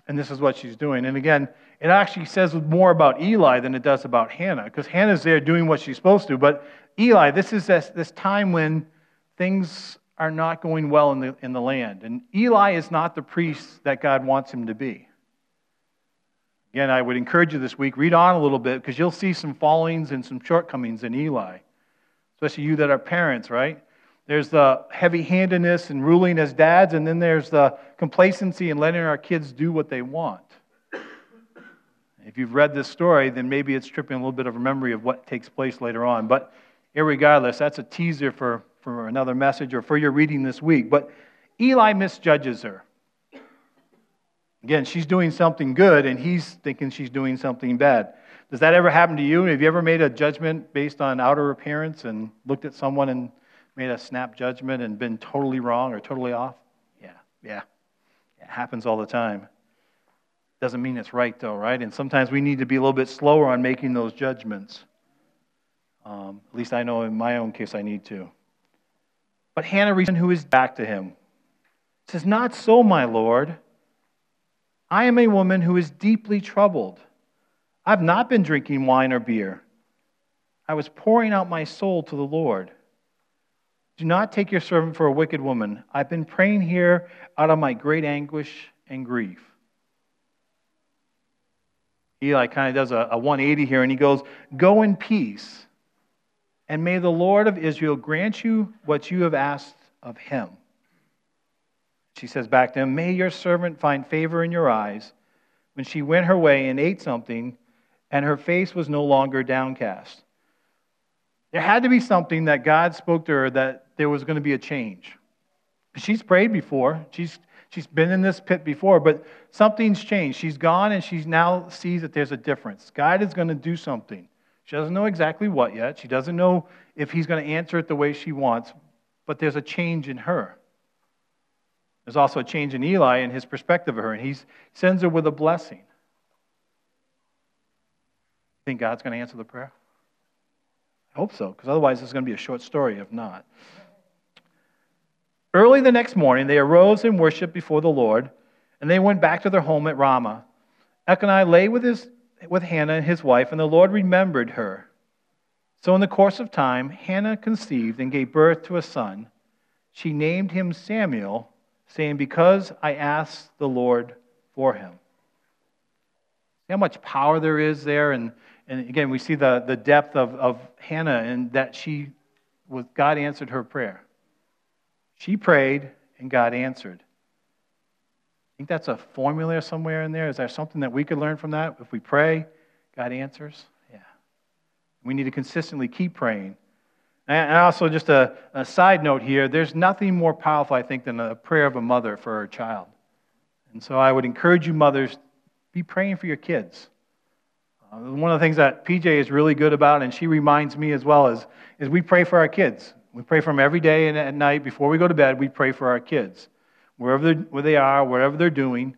and 0.08 0.18
this 0.18 0.30
is 0.30 0.40
what 0.40 0.56
she's 0.56 0.76
doing. 0.76 1.06
And 1.06 1.18
again, 1.18 1.48
it 1.80 1.88
actually 1.88 2.26
says 2.26 2.54
more 2.54 2.92
about 2.92 3.22
Eli 3.22 3.60
than 3.60 3.74
it 3.74 3.82
does 3.82 4.06
about 4.06 4.30
Hannah, 4.30 4.66
because 4.66 4.86
Hannah's 4.86 5.24
there 5.24 5.40
doing 5.40 5.66
what 5.66 5.80
she's 5.80 5.96
supposed 5.96 6.28
to. 6.28 6.38
But 6.38 6.64
Eli, 7.00 7.32
this 7.32 7.54
is 7.54 7.66
this, 7.66 7.90
this 7.90 8.12
time 8.12 8.52
when 8.52 8.86
things 9.38 9.98
are 10.20 10.30
not 10.30 10.62
going 10.62 10.92
well 10.92 11.12
in 11.14 11.20
the, 11.20 11.36
in 11.42 11.52
the 11.52 11.62
land. 11.62 12.04
And 12.04 12.22
Eli 12.36 12.74
is 12.74 12.92
not 12.92 13.16
the 13.16 13.24
priest 13.24 13.84
that 13.84 14.02
God 14.02 14.24
wants 14.24 14.52
him 14.54 14.68
to 14.68 14.76
be. 14.76 15.08
Again, 16.74 16.90
I 16.90 17.02
would 17.02 17.18
encourage 17.18 17.54
you 17.54 17.60
this 17.60 17.78
week, 17.78 17.98
read 17.98 18.14
on 18.14 18.36
a 18.36 18.40
little 18.40 18.60
bit, 18.60 18.82
because 18.82 18.98
you'll 18.98 19.12
see 19.12 19.34
some 19.34 19.54
fallings 19.54 20.12
and 20.12 20.26
some 20.26 20.40
shortcomings 20.40 21.04
in 21.04 21.14
Eli, 21.14 21.58
especially 22.36 22.64
you 22.64 22.78
that 22.78 22.90
are 22.90 22.98
parents, 22.98 23.50
right? 23.50 23.84
There's 24.26 24.48
the 24.48 24.86
heavy 24.90 25.22
handedness 25.22 25.90
and 25.90 26.06
ruling 26.06 26.40
as 26.40 26.54
dads, 26.54 26.94
and 26.94 27.06
then 27.06 27.20
there's 27.20 27.50
the 27.50 27.78
complacency 27.98 28.70
and 28.70 28.80
letting 28.80 29.02
our 29.02 29.18
kids 29.18 29.52
do 29.52 29.74
what 29.74 29.90
they 29.90 30.02
want. 30.02 30.42
If 32.26 32.38
you've 32.38 32.54
read 32.54 32.74
this 32.74 32.88
story, 32.88 33.30
then 33.30 33.50
maybe 33.50 33.76
it's 33.76 33.88
tripping 33.88 34.16
a 34.16 34.20
little 34.20 34.32
bit 34.32 34.48
of 34.48 34.56
a 34.56 34.60
memory 34.60 34.94
of 34.94 35.04
what 35.04 35.28
takes 35.28 35.50
place 35.50 35.82
later 35.82 36.06
on. 36.06 36.28
But 36.28 36.54
Irregardless, 36.96 37.58
that's 37.58 37.80
a 37.80 37.84
teaser 37.84 38.32
for, 38.32 38.64
for 38.82 39.08
another 39.08 39.34
message 39.36 39.74
or 39.74 39.82
for 39.82 39.98
your 39.98 40.12
reading 40.12 40.44
this 40.44 40.62
week. 40.62 40.90
But 40.90 41.12
Eli 41.60 41.94
misjudges 41.94 42.62
her. 42.62 42.84
Again, 44.64 44.86
she's 44.86 45.06
doing 45.06 45.32
something 45.32 45.74
good, 45.74 46.06
and 46.06 46.20
he's 46.20 46.54
thinking 46.64 46.92
she's 46.92 47.10
doing 47.10 47.38
something 47.38 47.78
bad. 47.78 48.14
Does 48.52 48.60
that 48.60 48.74
ever 48.74 48.90
happen 48.90 49.18
to 49.18 49.24
you? 49.24 49.44
Have 49.44 49.62
you 49.62 49.68
ever 49.68 49.82
made 49.82 50.02
a 50.02 50.10
judgment 50.10 50.72
based 50.74 51.02
on 51.02 51.20
outer 51.20 51.50
appearance 51.50 52.06
and 52.06 52.30
looked 52.46 52.66
at 52.66 52.74
someone 52.74 53.10
and 53.10 53.32
made 53.76 53.90
a 53.90 53.98
snap 53.98 54.36
judgment 54.36 54.84
and 54.84 55.00
been 55.00 55.18
totally 55.18 55.60
wrong 55.60 55.94
or 55.94 56.00
totally 56.00 56.34
off? 56.34 56.56
Yeah, 57.02 57.14
yeah. 57.42 57.62
It 58.40 58.48
happens 58.48 58.86
all 58.86 58.98
the 58.98 59.06
time. 59.06 59.48
Doesn't 60.60 60.82
mean 60.82 60.98
it's 60.98 61.14
right, 61.14 61.40
though, 61.40 61.56
right? 61.56 61.82
And 61.82 61.92
sometimes 61.92 62.30
we 62.30 62.40
need 62.40 62.60
to 62.60 62.68
be 62.68 62.76
a 62.76 62.80
little 62.80 62.94
bit 62.94 63.10
slower 63.10 63.48
on 63.48 63.64
making 63.64 63.94
those 63.94 64.14
judgments. 64.14 64.84
Um, 66.06 66.42
at 66.52 66.58
least 66.58 66.74
I 66.74 66.84
know 66.84 67.02
in 67.02 67.16
my 67.16 67.38
own 67.38 67.52
case 67.52 67.74
I 67.74 67.82
need 67.82 68.06
to. 68.06 68.30
But 69.56 69.66
Hannah, 69.66 69.94
Reason 69.94 70.14
who 70.16 70.30
is 70.30 70.46
back 70.46 70.76
to 70.76 70.86
him, 70.86 71.14
says, 72.08 72.26
Not 72.26 72.54
so, 72.54 72.84
my 72.84 73.06
Lord. 73.06 73.58
I 74.92 75.06
am 75.06 75.18
a 75.18 75.28
woman 75.28 75.62
who 75.62 75.78
is 75.78 75.90
deeply 75.90 76.42
troubled. 76.42 77.00
I've 77.86 78.02
not 78.02 78.30
been 78.30 78.44
drinking 78.44 78.86
wine 78.86 79.14
or 79.14 79.20
beer. 79.20 79.64
I 80.68 80.74
was 80.74 80.90
pouring 80.90 81.32
out 81.32 81.50
my 81.50 81.64
soul 81.64 82.04
to 82.04 82.16
the 82.16 82.22
Lord. 82.22 82.72
Do 83.96 84.04
not 84.04 84.34
take 84.34 84.52
your 84.52 84.60
servant 84.60 84.98
for 84.98 85.06
a 85.06 85.12
wicked 85.12 85.40
woman. 85.40 85.82
I've 85.94 86.10
been 86.10 86.26
praying 86.26 86.62
here 86.62 87.10
out 87.38 87.50
of 87.50 87.58
my 87.58 87.72
great 87.72 88.04
anguish 88.04 88.68
and 88.90 89.06
grief. 89.06 89.40
Eli 92.22 92.48
kind 92.48 92.70
of 92.70 92.76
does 92.76 92.92
a, 92.92 93.08
a 93.12 93.18
180 93.18 93.66
here 93.66 93.84
and 93.84 93.92
he 93.92 93.98
goes, 93.98 94.22
Go 94.58 94.82
in 94.82 94.98
peace, 94.98 95.66
and 96.68 96.84
may 96.84 97.00
the 97.00 97.10
Lord 97.10 97.48
of 97.48 97.58
Israel 97.58 97.96
grant 97.96 98.44
you 98.44 98.74
what 98.86 99.10
you 99.10 99.24
have 99.24 99.34
asked 99.34 99.78
of 100.04 100.18
him. 100.18 100.50
She 102.18 102.28
says 102.28 102.48
back 102.48 102.74
to 102.74 102.80
him, 102.80 102.96
May 102.96 103.14
your 103.14 103.30
servant 103.30 103.80
find 103.80 104.06
favor 104.06 104.44
in 104.44 104.52
your 104.52 104.70
eyes. 104.70 105.14
When 105.74 105.86
she 105.86 106.02
went 106.02 106.26
her 106.26 106.38
way 106.38 106.70
and 106.70 106.80
ate 106.80 107.02
something, 107.02 107.58
and 108.12 108.26
her 108.26 108.38
face 108.38 108.76
was 108.76 108.90
no 108.90 109.04
longer 109.06 109.42
downcast. 109.42 110.24
There 111.52 111.62
had 111.62 111.84
to 111.84 111.90
be 111.90 112.00
something 112.00 112.46
that 112.46 112.64
God 112.64 112.96
spoke 112.96 113.26
to 113.26 113.32
her 113.32 113.50
that 113.52 113.88
there 113.98 114.10
was 114.10 114.24
going 114.24 114.36
to 114.36 114.42
be 114.42 114.54
a 114.54 114.58
change. 114.58 115.18
She's 115.96 116.22
prayed 116.22 116.54
before, 116.54 117.06
she's, 117.12 117.40
she's 117.70 117.88
been 117.88 118.12
in 118.12 118.22
this 118.22 118.40
pit 118.40 118.64
before, 118.64 119.00
but 119.00 119.26
something's 119.52 120.02
changed. 120.04 120.40
She's 120.40 120.58
gone 120.58 120.94
and 120.94 121.04
she 121.04 121.24
now 121.24 121.68
sees 121.70 122.02
that 122.02 122.14
there's 122.14 122.32
a 122.32 122.38
difference. 122.38 122.92
God 122.94 123.22
is 123.22 123.34
going 123.34 123.50
to 123.50 123.56
do 123.56 123.76
something. 123.76 124.28
She 124.64 124.76
doesn't 124.76 124.94
know 124.94 125.06
exactly 125.06 125.50
what 125.50 125.76
yet. 125.76 126.00
She 126.00 126.08
doesn't 126.08 126.36
know 126.36 126.68
if 126.96 127.12
He's 127.12 127.28
going 127.28 127.44
to 127.44 127.50
answer 127.50 127.78
it 127.78 127.88
the 127.88 127.96
way 127.96 128.14
she 128.14 128.32
wants, 128.32 128.72
but 129.26 129.38
there's 129.38 129.58
a 129.58 129.62
change 129.62 130.08
in 130.08 130.18
her. 130.18 130.58
There's 132.06 132.18
also 132.18 132.40
a 132.40 132.44
change 132.44 132.74
in 132.74 132.84
Eli 132.84 133.18
and 133.18 133.32
his 133.32 133.46
perspective 133.46 133.98
of 133.98 134.04
her, 134.04 134.14
and 134.14 134.26
he 134.26 134.36
sends 134.74 135.04
her 135.04 135.10
with 135.10 135.28
a 135.28 135.32
blessing. 135.32 135.82
Think 138.66 138.80
God's 138.80 139.02
going 139.02 139.14
to 139.14 139.20
answer 139.20 139.38
the 139.38 139.44
prayer? 139.44 139.72
I 141.16 141.20
hope 141.20 141.34
so, 141.34 141.50
because 141.52 141.70
otherwise 141.70 142.02
it's 142.02 142.14
going 142.14 142.26
to 142.26 142.30
be 142.30 142.34
a 142.34 142.38
short 142.38 142.62
story 142.62 142.98
if 142.98 143.12
not. 143.12 143.46
Early 145.54 145.82
the 145.82 145.92
next 145.92 146.16
morning, 146.16 146.48
they 146.48 146.58
arose 146.58 147.04
and 147.04 147.20
worshiped 147.20 147.54
before 147.54 147.82
the 147.82 147.90
Lord, 147.90 148.30
and 148.80 148.90
they 148.90 149.00
went 149.00 149.20
back 149.20 149.44
to 149.44 149.50
their 149.50 149.62
home 149.62 149.88
at 149.88 149.98
Ramah. 149.98 150.46
Elkanah 151.08 151.46
lay 151.46 151.68
with, 151.68 151.84
his, 151.84 152.08
with 152.48 152.64
Hannah 152.64 152.94
and 152.94 153.06
his 153.06 153.24
wife, 153.24 153.52
and 153.52 153.60
the 153.60 153.68
Lord 153.68 153.92
remembered 153.92 154.52
her. 154.52 154.90
So, 155.84 155.94
in 155.96 156.02
the 156.02 156.08
course 156.08 156.40
of 156.40 156.52
time, 156.52 156.90
Hannah 156.90 157.36
conceived 157.36 158.00
and 158.00 158.12
gave 158.12 158.32
birth 158.32 158.64
to 158.64 158.78
a 158.78 158.82
son. 158.82 159.28
She 159.92 160.14
named 160.14 160.52
him 160.52 160.72
Samuel 160.72 161.51
saying, 161.96 162.18
Because 162.18 162.72
I 162.82 162.96
asked 162.96 163.50
the 163.58 163.68
Lord 163.68 164.16
for 164.56 164.74
him. 164.74 164.92
See 166.68 166.74
how 166.74 166.78
much 166.78 167.02
power 167.02 167.40
there 167.40 167.60
is 167.60 167.84
there? 167.84 168.12
And, 168.12 168.32
and 168.68 168.88
again, 168.90 169.10
we 169.10 169.20
see 169.20 169.36
the, 169.36 169.64
the 169.66 169.76
depth 169.76 170.16
of, 170.16 170.34
of 170.36 170.60
Hannah 170.80 171.24
and 171.26 171.52
that 171.54 171.76
she 171.76 172.10
was, 172.68 172.86
God 172.94 173.18
answered 173.18 173.50
her 173.50 173.64
prayer. 173.64 174.04
She 175.18 175.38
prayed 175.38 175.90
and 176.20 176.30
God 176.30 176.54
answered. 176.54 177.02
I 177.02 178.52
think 178.58 178.70
that's 178.70 178.88
a 178.88 178.98
formula 178.98 179.62
somewhere 179.62 180.04
in 180.04 180.12
there. 180.12 180.30
Is 180.30 180.38
there 180.38 180.48
something 180.48 180.82
that 180.82 180.92
we 180.92 181.04
could 181.04 181.18
learn 181.18 181.38
from 181.38 181.52
that? 181.52 181.78
If 181.82 181.92
we 181.92 182.00
pray, 182.00 182.46
God 182.96 183.12
answers? 183.12 183.66
Yeah. 183.92 184.00
We 185.04 185.14
need 185.14 185.24
to 185.24 185.32
consistently 185.32 185.88
keep 185.88 186.14
praying 186.14 186.56
and 187.34 187.58
also, 187.58 187.88
just 187.88 188.10
a, 188.10 188.36
a, 188.54 188.66
side 188.66 189.04
note 189.04 189.22
here 189.22 189.48
there's 189.48 189.76
nothing 189.76 190.16
more 190.16 190.34
powerful, 190.34 190.76
I 190.76 190.82
think, 190.82 191.04
than 191.04 191.20
a 191.20 191.36
prayer 191.36 191.66
of 191.66 191.76
a 191.76 191.82
mother 191.82 192.18
for 192.18 192.40
her 192.40 192.48
child. 192.48 192.88
And 193.74 193.84
so 193.84 193.98
I 193.98 194.12
would 194.12 194.26
encourage 194.26 194.68
you, 194.68 194.74
mothers, 194.74 195.18
be 195.72 195.84
praying 195.84 196.18
for 196.18 196.28
your 196.28 196.38
kids. 196.38 196.90
Uh, 197.92 197.98
one 197.98 198.32
of 198.32 198.40
the 198.40 198.44
things 198.44 198.58
that 198.58 198.86
PJ 198.86 199.06
is 199.06 199.32
really 199.32 199.56
good 199.56 199.74
about, 199.74 200.02
and 200.02 200.14
she 200.14 200.28
reminds 200.28 200.78
me 200.78 200.92
as 200.94 201.06
well, 201.06 201.28
is, 201.28 201.46
is 201.80 201.90
we 201.90 202.02
pray 202.02 202.24
for 202.24 202.40
our 202.40 202.48
kids. 202.48 202.94
We 203.14 203.24
pray 203.24 203.42
for 203.42 203.52
them 203.52 203.60
every 203.60 203.80
day 203.80 204.08
and 204.08 204.18
at 204.18 204.34
night. 204.34 204.64
Before 204.64 204.90
we 204.90 204.98
go 204.98 205.08
to 205.08 205.14
bed, 205.14 205.40
we 205.40 205.50
pray 205.50 205.72
for 205.72 205.90
our 205.90 206.00
kids. 206.00 206.50
Wherever 206.98 207.34
where 207.34 207.64
they 207.64 207.76
are, 207.76 208.06
wherever 208.06 208.38
they're 208.38 208.50
doing, 208.50 208.96